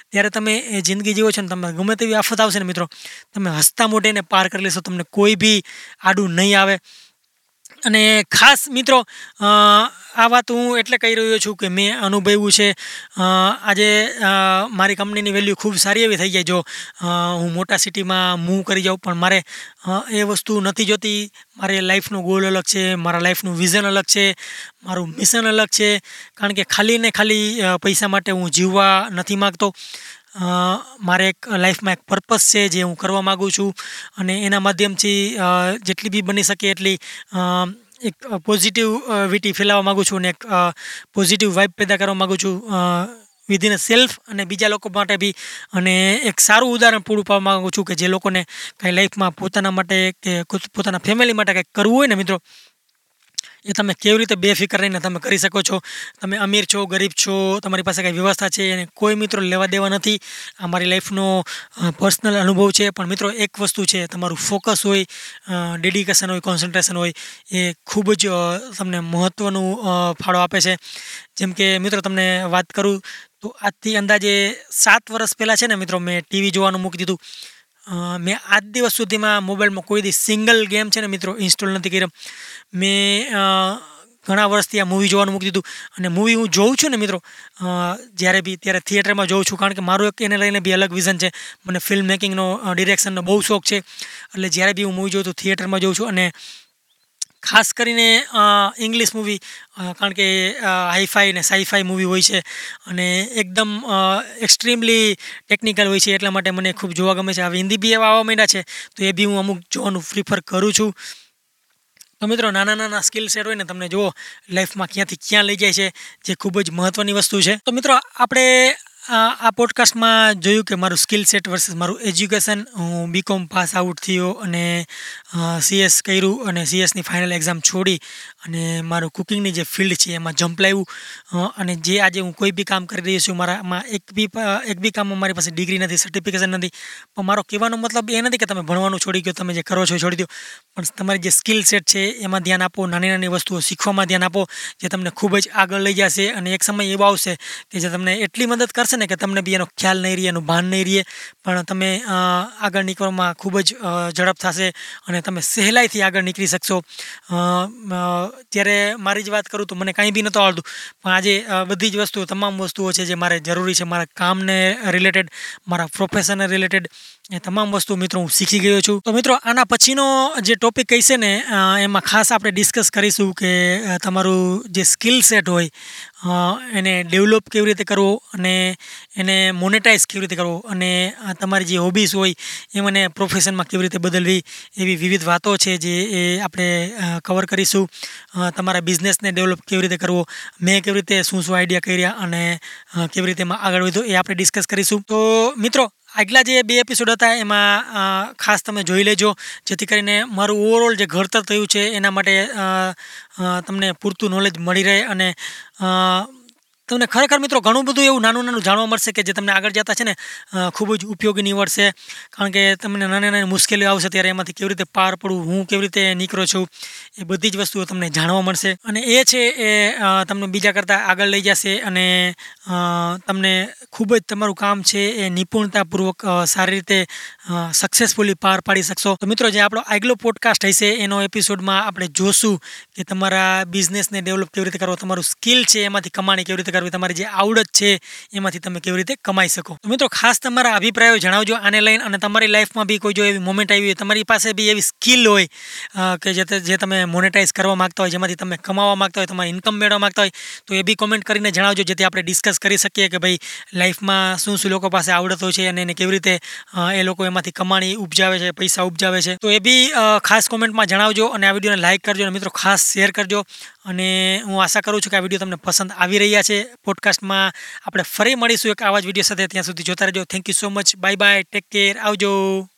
ત્યારે 0.08 0.30
તમે 0.30 0.56
એ 0.56 0.80
જિંદગી 0.80 1.14
જીવો 1.14 1.30
છો 1.30 1.42
ને, 1.42 1.48
તમને 1.48 1.72
ગમે 1.72 1.94
તેવી 1.94 2.14
આફત 2.14 2.40
આવશે 2.40 2.58
ને 2.58 2.64
મિત્રો. 2.64 2.88
તમે 3.34 3.50
હસતા 3.50 3.86
મોઢે 3.86 4.20
પાર 4.20 4.48
કરી 4.48 4.62
લેશો, 4.62 4.80
તમને 4.80 5.04
કોઈ 5.10 5.34
બી 5.34 5.62
આડું 6.00 6.30
નહીં 6.30 6.60
આવે. 6.60 6.78
અને 7.86 8.02
ખાસ 8.30 8.68
મિત્રો 8.70 8.98
આ 9.42 10.26
વાત 10.32 10.50
હું 10.50 10.78
એટલે 10.80 10.96
કહી 11.02 11.14
રહ્યો 11.18 11.38
છું 11.44 11.56
કે 11.56 11.68
મેં 11.70 12.00
અનુભવ્યું 12.06 12.52
છે. 12.52 12.68
આજે 13.16 13.88
મારી 14.78 14.98
કંપનીની 15.00 15.34
વેલ્યુ 15.36 15.60
ખૂબ 15.60 15.76
સારી 15.84 16.04
એવી 16.06 16.20
થઈ 16.22 16.32
જાય 16.36 16.48
જો 16.50 16.58
હું 17.40 17.52
મોટા 17.56 17.80
સિટીમાં 17.84 18.42
મૂવ 18.46 18.62
કરી 18.68 18.84
જાઉં, 18.86 19.00
પણ 19.04 19.22
મારે 19.22 19.38
એ 20.10 20.22
વસ્તુ 20.30 20.60
નથી 20.60 20.88
જોતી. 20.90 21.20
મારે 21.58 21.76
લાઈફનો 21.80 22.22
ગોલ 22.22 22.44
અલગ 22.50 22.66
છે, 22.72 22.82
મારા 23.04 23.24
લાઈફનું 23.26 23.58
વિઝન 23.60 23.86
અલગ 23.86 24.06
છે, 24.14 24.24
મારું 24.84 25.14
મિશન 25.18 25.46
અલગ 25.52 25.70
છે. 25.78 25.90
કારણ 26.36 26.56
કે 26.58 26.64
ખાલી 26.74 26.98
ને 26.98 27.10
ખાલી 27.10 27.46
પૈસા 27.82 28.12
માટે 28.14 28.30
હું 28.32 28.50
જીવવા 28.50 29.08
નથી 29.12 29.40
માગતો. 29.44 29.72
મારે 31.00 31.28
એક 31.28 31.48
લાઈફમાં 31.48 31.92
એક 31.92 32.00
પર્પસ 32.08 32.54
છે 32.54 32.68
જે 32.68 32.82
હું 32.82 32.96
કરવા 32.96 33.20
માગું 33.20 33.50
છું. 33.50 33.74
અને 34.18 34.34
એના 34.42 34.60
માધ્યમથી 34.60 35.36
જેટલી 35.82 36.10
બી 36.10 36.22
બની 36.22 36.42
શકે 36.42 36.70
એટલી 36.70 36.98
એક 38.02 38.26
પોઝિટિવ 38.44 38.88
વિટી 39.30 39.52
ફેલાવવા 39.52 39.82
માગું 39.82 40.04
છું 40.04 40.18
અને 40.18 40.28
એક 40.28 40.44
પોઝિટિવ 41.14 41.54
વાઇબ 41.54 41.70
પેદા 41.70 41.96
કરવા 41.96 42.14
માગું 42.14 42.38
છું 42.38 42.62
વિધિન 43.48 43.76
સેલ્ફ 43.76 44.18
અને 44.28 44.44
બીજા 44.44 44.68
લોકો 44.68 44.88
માટે 44.88 45.16
બી. 45.16 45.34
અને 45.72 46.20
એક 46.24 46.40
સારું 46.40 46.72
ઉદાહરણ 46.72 46.98
પૂરું 46.98 47.24
પાડવા 47.24 47.40
માગું 47.40 47.72
છું 47.76 47.84
કે 47.84 47.94
જે 47.94 48.06
લોકોને 48.08 48.46
કાંઈ 48.76 48.92
લાઈફમાં 48.92 49.34
પોતાના 49.34 49.70
માટે 49.70 50.12
કે 50.22 50.42
પોતાના 50.76 50.98
ફેમિલી 50.98 51.32
માટે 51.32 51.52
કંઈક 51.52 51.66
કરવું 51.74 51.96
હોય 51.96 52.06
ને 52.06 52.14
મિત્રો 52.14 52.42
એ 53.64 53.72
તમે 53.72 53.94
કેવી 53.94 54.18
રીતે 54.18 54.34
બેફિકર 54.34 54.80
રહીને 54.80 55.00
તમે 55.00 55.18
કરી 55.20 55.38
શકો 55.38 55.62
છો? 55.62 55.76
તમે 56.20 56.36
અમીર 56.36 56.64
છો, 56.64 56.86
ગરીબ 56.86 57.12
છો, 57.22 57.34
તમારી 57.62 57.86
પાસે 57.88 58.02
કંઈ 58.02 58.16
વ્યવસ્થા 58.18 58.48
છે 58.48 58.70
એને 58.72 58.84
કોઈ 58.94 59.14
મિત્રો 59.14 59.40
લેવા 59.42 59.66
દેવા 59.66 59.88
નથી. 59.88 60.18
આ 60.60 60.66
મારી 60.66 60.90
લાઈફનો 60.92 61.26
પર્સનલ 61.98 62.40
અનુભવ 62.40 62.70
છે, 62.78 62.90
પણ 62.90 63.10
મિત્રો 63.12 63.30
એક 63.44 63.60
વસ્તુ 63.60 63.84
છે, 63.84 64.06
તમારું 64.06 64.38
ફોકસ 64.38 64.84
હોય 64.86 65.04
ડેડિકેશન 65.80 66.30
હોય, 66.30 66.40
કોન્સન્ટ્રેશન 66.40 66.96
હોય, 66.96 67.12
એ 67.52 67.72
ખૂબ 67.86 68.12
જ 68.14 68.28
તમને 68.78 69.00
મહત્ત્વનું 69.12 69.68
ફાળો 70.20 70.38
આપે 70.40 70.60
છે. 70.60 70.76
જેમ 71.36 71.52
કે 71.52 71.66
મિત્રો 71.78 72.00
તમને 72.00 72.26
વાત 72.52 72.68
કરું 72.72 73.00
તો 73.40 73.48
આજથી 73.60 73.96
અંદાજે 73.96 74.32
સાત 74.70 75.10
વર્ષ 75.10 75.36
પહેલાં 75.38 75.56
છે 75.56 75.66
ને 75.66 75.76
મિત્રો 75.80 75.98
મેં 75.98 76.24
ટીવી 76.24 76.50
જોવાનું 76.50 76.82
મૂકી 76.82 77.00
દીધું. 77.00 77.20
મેં 78.18 78.36
આજ 78.38 78.64
દિવસ 78.74 78.94
સુધીમાં 78.94 79.44
મોબાઈલમાં 79.44 79.84
કોઈ 79.84 80.02
દી 80.02 80.16
સિંગલ 80.16 80.66
ગેમ 80.66 80.90
છે 80.90 81.00
ને 81.00 81.06
મિત્રો 81.06 81.36
ઇન્સ્ટોલ 81.38 81.70
નથી 81.70 81.90
કર્યો. 81.90 82.10
મેં 82.74 83.26
ઘણા 84.26 84.46
વર્ષથી 84.52 84.80
આ 84.80 84.84
મૂવી 84.84 85.08
જોવાનું 85.08 85.32
મૂકી 85.34 85.48
દીધું 85.48 85.66
અને 85.98 86.08
મૂવી 86.08 86.34
હું 86.34 86.48
જોઉં 86.48 86.76
છું 86.76 86.90
ને 86.90 86.98
મિત્રો 87.02 87.18
જ્યારે 88.14 88.40
બી 88.46 88.56
ત્યારે 88.56 88.80
થિયેટરમાં 88.80 89.26
જોઉં 89.26 89.44
છું 89.50 89.58
કારણ 89.58 89.76
કે 89.78 89.82
મારું 89.82 90.08
એક 90.08 90.22
એને 90.22 90.36
લઈને 90.36 90.60
બી 90.60 90.74
અલગ 90.76 90.92
વિઝન 90.92 91.18
છે. 91.18 91.30
મને 91.66 91.78
ફિલ્મ 91.78 92.06
મેકિંગનો 92.06 92.46
ડિરેક્શનનો 92.74 93.22
બહુ 93.22 93.40
શોખ 93.40 93.64
છે. 93.64 93.76
એટલે 93.76 94.48
જ્યારે 94.48 94.72
બી 94.76 94.84
હું 94.84 94.94
મૂવી 94.94 95.10
જોઉં 95.10 95.24
તો 95.24 95.32
થિયેટરમાં 95.32 95.80
જોઉં 95.80 95.94
છું 95.98 96.08
અને 96.08 96.24
ખાસ 97.42 97.68
કરીને 97.72 98.08
ઇંગ્લિશ 98.86 99.12
મૂવી 99.14 99.38
કારણ 99.98 100.16
કે 100.18 100.26
હાઈફાઈ 100.62 101.32
ને 101.32 101.42
સાઈફાઈ 101.50 101.86
મૂવી 101.90 102.08
હોય 102.12 102.24
છે 102.28 102.42
અને 102.86 103.06
એકદમ 103.42 103.70
એક્સ્ટ્રીમલી 104.40 105.06
ટેકનિકલ 105.16 105.88
હોય 105.92 106.04
છે 106.04 106.14
એટલા 106.16 106.34
માટે 106.36 106.50
મને 106.50 106.72
ખૂબ 106.74 106.92
જોવા 106.92 107.16
ગમે 107.18 107.32
છે. 107.32 107.42
હવે 107.42 107.62
હિન્દી 107.62 107.80
બી 107.84 107.94
એવા 107.96 108.10
આવવા 108.10 108.28
માંડ્યા 108.28 108.52
છે, 108.54 108.62
તો 108.94 109.04
એ 109.04 109.12
બી 109.12 109.28
હું 109.30 109.38
અમુક 109.38 109.58
જોવાનું 109.72 110.06
પ્રિફર 110.10 110.40
કરું 110.42 110.72
છું. 110.72 110.92
તો 112.20 112.26
મિત્રો, 112.26 112.50
નાના 112.52 112.76
નાના 112.76 113.02
સ્કિલ 113.02 113.26
સેટ 113.28 113.46
હોય 113.46 113.56
ને 113.56 113.64
તમને 113.64 113.86
જુઓ 113.88 114.08
લાઈફમાં 114.50 114.90
ક્યાંથી 114.92 115.20
ક્યાં 115.28 115.46
લઈ 115.48 115.56
જાય 115.56 115.72
છે, 115.72 115.86
જે 116.24 116.32
ખૂબ 116.36 116.60
જ 116.60 116.70
મહત્ત્વની 116.70 117.16
વસ્તુ 117.18 117.40
છે. 117.42 117.54
તો 117.64 117.72
મિત્રો, 117.72 117.94
આપણે 117.96 118.44
આ 119.10 119.50
પોડકાસ્ટમાં 119.50 120.40
જોયું 120.40 120.64
કે 120.64 120.74
મારું 120.74 120.98
સ્કિલ 120.98 121.24
સેટ 121.24 121.48
વર્સિસ 121.48 121.74
મારું 121.74 121.98
એજ્યુકેશન 122.00 122.60
હું 122.76 123.12
બીકોમ 123.12 123.46
પાસ 123.46 123.72
આઉટ 123.76 124.02
થયો 124.06 124.28
અને 124.44 124.86
સીએસ 125.60 125.96
કર્યું 126.02 126.44
અને 126.46 126.62
સીએસની 126.64 127.02
ફાઇનલ 127.02 127.32
એક્ઝામ 127.32 127.60
છોડી 127.60 127.96
અને 128.46 128.62
મારું 128.82 129.10
કુકિંગની 129.10 129.52
જે 129.52 129.64
ફિલ્ડ 129.64 129.98
છે 130.02 130.14
એમાં 130.14 130.34
જમ્પ 130.34 130.60
લાવ્યું. 130.60 130.86
અને 131.58 131.74
જે 131.76 131.96
આજે 132.00 132.20
હું 132.20 132.34
કોઈ 132.34 132.52
બી 132.52 132.64
કામ 132.64 132.86
કરી 132.86 133.02
રહ્યો 133.02 133.24
છું 133.26 133.36
મારામાં 133.36 133.82
એક 133.88 134.14
બી 134.14 134.28
એક 134.66 134.78
બી 134.78 134.90
કામમાં 134.90 135.18
મારી 135.18 135.38
પાસે 135.40 135.50
ડિગ્રી 135.50 135.78
નથી 135.78 135.96
સર્ટિફિકેશન 135.96 136.50
નથી. 136.50 136.70
પણ 137.16 137.28
મારો 137.32 137.42
કહેવાનો 137.42 137.76
મતલબ 137.76 138.10
એ 138.10 138.20
નથી 138.20 138.38
કે 138.38 138.46
તમે 138.46 138.62
ભણવાનું 138.62 139.00
છોડી 139.00 139.24
ગયો, 139.26 139.34
તમે 139.34 139.54
જે 139.54 139.62
કરો 139.62 139.86
છો 139.86 139.98
છોડી 139.98 140.22
દો. 140.22 140.28
પણ 140.76 140.94
તમારી 140.98 141.24
જે 141.26 141.30
સ્કિલ 141.30 141.62
સેટ 141.64 141.84
છે 141.84 142.06
એમાં 142.22 142.42
ધ્યાન 142.42 142.62
આપો, 142.62 142.86
નાની 142.86 143.10
નાની 143.10 143.32
વસ્તુઓ 143.34 143.60
શીખવામાં 143.60 144.06
ધ્યાન 144.06 144.28
આપો, 144.30 144.46
જે 144.80 144.88
તમને 144.88 145.10
ખૂબ 145.10 145.38
જ 145.38 145.48
આગળ 145.54 145.82
લઈ 145.82 145.94
જશે 145.94 146.30
અને 146.30 146.54
એક 146.54 146.62
સમય 146.62 146.86
એવો 146.86 147.04
આવશે 147.04 147.34
કે 147.70 147.80
જે 147.80 147.88
તમને 147.90 148.14
એટલી 148.28 148.46
મદદ 148.46 148.72
કરશે 148.74 148.98
ને 149.00 149.08
કે 149.10 149.18
તમને 149.22 149.42
બી 149.46 149.56
એનો 149.58 149.66
ખ્યાલ 149.72 150.02
નહીં 150.04 150.16
રહે, 150.18 150.28
એનું 150.32 150.46
ભાન 150.50 150.70
નહીં 150.72 150.86
રહે, 150.88 151.02
પણ 151.44 151.68
તમે 151.70 151.90
આગળ 152.66 152.86
નીકળવામાં 152.88 153.38
ખૂબ 153.40 153.60
જ 153.60 153.76
ઝડપ 154.16 154.38
થશે 154.44 154.68
અને 155.06 155.22
તમે 155.26 155.44
સહેલાઈથી 155.44 156.04
આગળ 156.06 156.26
નીકળી 156.28 156.50
શકશો. 156.54 156.80
ત્યારે 158.52 158.78
મારી 159.06 159.26
જ 159.26 159.36
વાત 159.36 159.52
કરું 159.52 159.70
તો 159.70 159.78
મને 159.80 159.96
કાંઈ 159.98 160.16
બી 160.16 160.26
નહોતું 160.26 160.42
આવડતું, 160.44 160.66
પણ 161.02 161.14
આજે 161.16 161.34
બધી 161.70 161.92
જ 161.92 162.02
વસ્તુઓ, 162.02 162.26
તમામ 162.32 162.60
વસ્તુઓ 162.64 162.92
છે 162.92 163.08
જે 163.10 163.20
મારે 163.22 163.40
જરૂરી 163.48 163.78
છે, 163.80 163.88
મારા 163.92 164.12
કામને 164.22 164.58
રિલેટેડ 164.96 165.32
મારા 165.68 165.90
પ્રોફેશનને 165.96 166.46
રિલેટેડ 166.54 166.86
એ 167.30 167.38
તમામ 167.38 167.70
વસ્તુ 167.72 167.94
મિત્રો 167.96 168.20
હું 168.20 168.30
શીખી 168.36 168.60
ગયો 168.62 168.80
છું. 168.86 168.96
તો 169.06 169.12
મિત્રો, 169.14 169.34
આના 169.38 169.66
પછીનો 169.72 170.04
જે 170.46 170.54
ટોપિક 170.56 170.88
કહીશે 170.90 171.16
ને 171.24 171.30
એમાં 171.84 172.04
ખાસ 172.10 172.32
આપણે 172.32 172.50
ડિસ્કસ 172.54 172.90
કરીશું 172.96 173.30
કે 173.40 173.50
તમારું 174.04 174.64
જે 174.76 174.82
સ્કિલ 174.84 175.20
સેટ 175.22 175.48
હોય 175.48 175.68
એને 176.78 176.94
ડેવલપ 177.04 177.46
કેવી 177.52 177.68
રીતે 177.68 177.84
કરવો 177.90 178.10
અને 178.34 178.54
એને 179.16 179.36
મોનેટાઈઝ 179.52 180.06
કેવી 180.06 180.22
રીતે 180.24 180.36
કરવો? 180.36 180.56
અને 180.70 180.90
તમારી 181.40 181.64
જે 181.64 181.76
હોબીઝ 181.78 182.14
હોય, 182.14 182.34
એ 182.74 182.80
મને 182.80 183.02
પ્રોફેશનમાં 183.10 183.70
કેવી 183.70 183.82
રીતે 183.82 183.98
બદલવી? 183.98 184.40
એવી 184.78 184.96
વિવિધ 184.96 185.24
વાતો 185.24 185.56
છે 185.56 185.76
જે 185.76 185.94
એ 186.14 186.24
આપણે 186.40 186.68
કવર 187.24 187.46
કરીશું. 187.46 187.88
તમારા 188.56 188.86
બિઝનેસને 188.88 189.30
ડેવલપ 189.30 189.62
કેવી 189.68 189.82
રીતે 189.82 189.98
કરવો? 189.98 190.26
મેં 190.62 190.82
કેવી 190.82 190.98
રીતે 190.98 191.22
શું 191.22 191.42
શું 191.42 191.56
આઈડિયા 191.56 191.86
કર્યા 191.86 192.18
અને 192.18 192.42
કેવી 193.12 193.26
રીતે 193.26 193.48
આગળ 193.52 193.84
વધ્યો 193.84 194.04
એ 194.04 194.14
આપણે 194.14 194.34
ડિસ્કસ 194.34 194.66
કરીશું. 194.66 195.00
તો 195.02 195.18
મિત્રો, 195.58 195.84
આગલા 196.14 196.42
જે 196.42 196.62
બે 196.62 196.78
એપિસોડ 196.78 197.10
હતા 197.10 197.34
એમાં 197.36 198.32
ખાસ 198.34 198.64
તમે 198.66 198.82
જોઈ 198.82 199.04
લેજો. 199.04 199.30
જેથી 199.66 199.86
કરીને 199.86 200.16
મારું 200.30 200.62
ઓવરઓલ 200.66 200.96
જે 200.96 201.06
ઘડતર 201.06 201.42
થયું 201.42 201.66
છે 201.66 201.82
એના 201.90 202.10
માટે 202.10 202.34
તમને 203.66 203.92
પૂરતું 203.92 204.30
નોલેજ 204.30 204.58
મળી 204.58 204.82
રહે 204.82 204.96
અને 205.12 205.28
તમને 206.90 207.06
ખરેખર 207.06 207.38
મિત્રો 207.38 207.60
ઘણું 207.60 207.84
બધું 207.86 208.04
એવું 208.04 208.22
નાનું 208.22 208.44
નાનું 208.44 208.62
જાણવા 208.62 208.90
મળશે 208.92 209.12
કે 209.16 209.22
જે 209.22 209.32
તમને 209.32 209.52
આગળ 209.54 209.74
જતા 209.76 209.94
છે 209.94 210.04
ને 210.08 210.14
ખૂબ 210.76 210.90
જ 210.96 211.06
ઉપયોગી 211.14 211.46
નીવડશે. 211.48 211.86
કારણ 212.34 212.54
કે 212.56 212.62
તમને 212.82 213.06
નાની 213.06 213.30
નાની 213.30 213.50
મુશ્કેલીઓ 213.52 213.90
આવશે 213.90 214.08
ત્યારે 214.08 214.32
એમાંથી 214.34 214.56
કેવી 214.58 214.70
રીતે 214.72 214.86
પાર 214.94 215.12
પડવું, 215.16 215.44
હું 215.48 215.66
કેવી 215.66 215.84
રીતે 215.86 216.02
નીકળો 216.20 216.46
છું, 216.52 216.66
એ 217.18 217.24
બધી 217.24 217.50
જ 217.50 217.60
વસ્તુઓ 217.60 217.84
તમને 217.84 218.10
જાણવા 218.10 218.46
મળશે. 218.48 218.72
અને 218.88 219.00
એ 219.16 219.24
છે 219.24 219.42
એ 219.66 219.70
તમને 220.28 220.50
બીજા 220.54 220.74
કરતાં 220.78 221.06
આગળ 221.06 221.32
લઈ 221.34 221.44
જશે 221.48 221.74
અને 221.88 222.06
તમને 223.26 223.52
ખૂબ 223.92 224.16
જ 224.16 224.22
તમારું 224.28 224.58
કામ 224.62 224.82
છે 224.82 225.02
એ 225.22 225.30
નિપુણતાપૂર્વક 225.30 226.26
સારી 226.46 226.74
રીતે 226.74 226.98
સક્સેસફુલી 227.72 228.38
પાર 228.46 228.58
પાડી 228.66 228.86
શકશો. 228.90 229.14
તો 229.20 229.30
મિત્રો 229.30 229.50
જે 229.50 229.60
આપણો 229.60 229.82
આગલો 229.86 230.18
પોડકાસ્ટ 230.24 230.66
હશે, 230.66 230.90
એનો 231.04 231.22
એપિસોડમાં 231.22 231.80
આપણે 231.86 232.08
જોશું 232.18 232.58
કે 232.96 233.02
તમારા 233.04 233.64
બિઝનેસને 233.72 234.18
ડેવલપ 234.20 234.50
કેવી 234.52 234.66
રીતે 234.68 234.82
કરવો, 234.82 234.96
તમારું 234.96 235.30
સ્કિલ 235.32 235.64
છે 235.64 235.84
એમાંથી 235.84 236.16
કમાણી 236.18 236.44
કેવી 236.44 236.60
રીતે 236.60 236.76
કરવી 236.80 236.96
તમારી 236.96 237.18
જે 237.20 237.28
આવડત 237.36 237.70
છે, 237.80 237.92
એમાંથી 238.34 238.64
તમે 238.66 238.80
કેવી 238.80 239.02
રીતે 239.02 239.20
કમાઈ 239.30 239.54
શકો. 239.56 239.78
તો 239.82 239.92
મિત્રો, 239.92 240.08
ખાસ 240.18 240.40
તમારા 240.40 240.74
અભિપ્રાયો 240.80 241.22
જણાવજો 241.26 241.60
આને 241.60 241.80
લઈને 241.86 242.04
અને 242.08 242.18
તમારી 242.18 242.50
લાઈફમાં 242.54 242.90
બી 242.90 242.98
કોઈ 243.04 243.16
જો 243.20 243.24
એવી 243.30 243.44
મોમેન્ટ 243.48 243.72
આવી 243.72 243.88
હોય, 243.88 244.00
તમારી 244.02 244.26
પાસે 244.32 244.48
બી 244.58 244.68
એવી 244.72 244.86
સ્કિલ 244.88 245.26
હોય 245.28 245.46
કે 246.22 246.34
જે 246.68 246.76
તમે 246.82 246.98
મોનેટાઈઝ 247.14 247.52
કરવા 247.58 247.78
માગતા 247.82 248.04
હોય, 248.04 248.14
જેમાંથી 248.16 248.38
તમે 248.42 248.58
કમાવા 248.68 248.98
માગતા 249.02 249.20
હોય, 249.20 249.30
તમારી 249.32 249.54
ઇન્કમ 249.56 249.80
મેળવવા 249.82 250.02
માગતા 250.04 250.24
હોય, 250.24 250.34
તો 250.66 250.74
એ 250.80 250.82
બી 250.88 250.98
કોમેન્ટ 251.02 251.24
કરીને 251.28 251.52
જણાવજો, 251.56 251.86
જેથી 251.90 252.06
આપણે 252.08 252.24
ડિસ્કસ 252.26 252.62
કરી 252.64 252.80
શકીએ 252.84 253.08
કે 253.14 253.22
ભાઈ, 253.24 253.40
લાઈફમાં 253.80 254.38
શું 254.44 254.58
શું 254.62 254.74
લોકો 254.74 254.90
પાસે 254.96 255.10
આવડતો 255.16 255.52
છે 255.58 255.68
અને 255.72 255.82
એને 255.86 255.94
કેવી 256.00 256.16
રીતે 256.16 256.34
એ 257.00 257.02
લોકો 257.08 257.28
એમાંથી 257.30 257.56
કમાણી 257.60 257.94
ઉપજાવે 258.04 258.38
છે, 258.44 258.52
પૈસા 258.60 258.88
ઉપજાવે 258.90 259.20
છે. 259.26 259.36
તો 259.42 259.50
એ 259.50 259.60
બી 259.66 259.82
ખાસ 260.28 260.48
કોમેન્ટમાં 260.54 260.90
જણાવજો 260.92 261.28
અને 261.36 261.46
આ 261.48 261.54
વિડીયોને 261.58 261.82
લાઇક 261.86 262.02
કરજો 262.08 262.26
અને 262.26 262.34
મિત્રો, 262.38 262.54
ખાસ 262.62 262.88
શેર 262.94 263.10
કરજો. 263.18 263.44
અને 263.84 264.42
હું 264.46 264.62
આશા 264.62 264.80
કરું 264.80 265.00
છું 265.00 265.10
કે 265.10 265.16
આ 265.16 265.20
વીડિયો 265.20 265.38
તમને 265.38 265.56
પસંદ 265.56 265.92
આવી 265.92 266.18
રહ્યા 266.18 266.42
છે. 266.42 266.74
પોડકાસ્ટમાં 266.84 267.52
આપણે 267.86 268.02
ફરી 268.02 268.34
મળીશું 268.34 268.70
એક 268.70 268.82
આવા 268.82 269.00
જ 269.00 269.06
વીડિયો 269.06 269.22
સાથે 269.22 269.46
ત્યાં 269.46 269.64
સુધી 269.64 269.82
જોતા 269.82 270.04
રહેજો. 270.04 270.24
Thank 270.24 270.48
you 270.48 270.52
so 270.52 270.68
much 270.68 270.96
bye 270.96 271.16
bye 271.16 271.42
take 271.42 271.64
care 271.70 271.98
આવજો. 271.98 272.68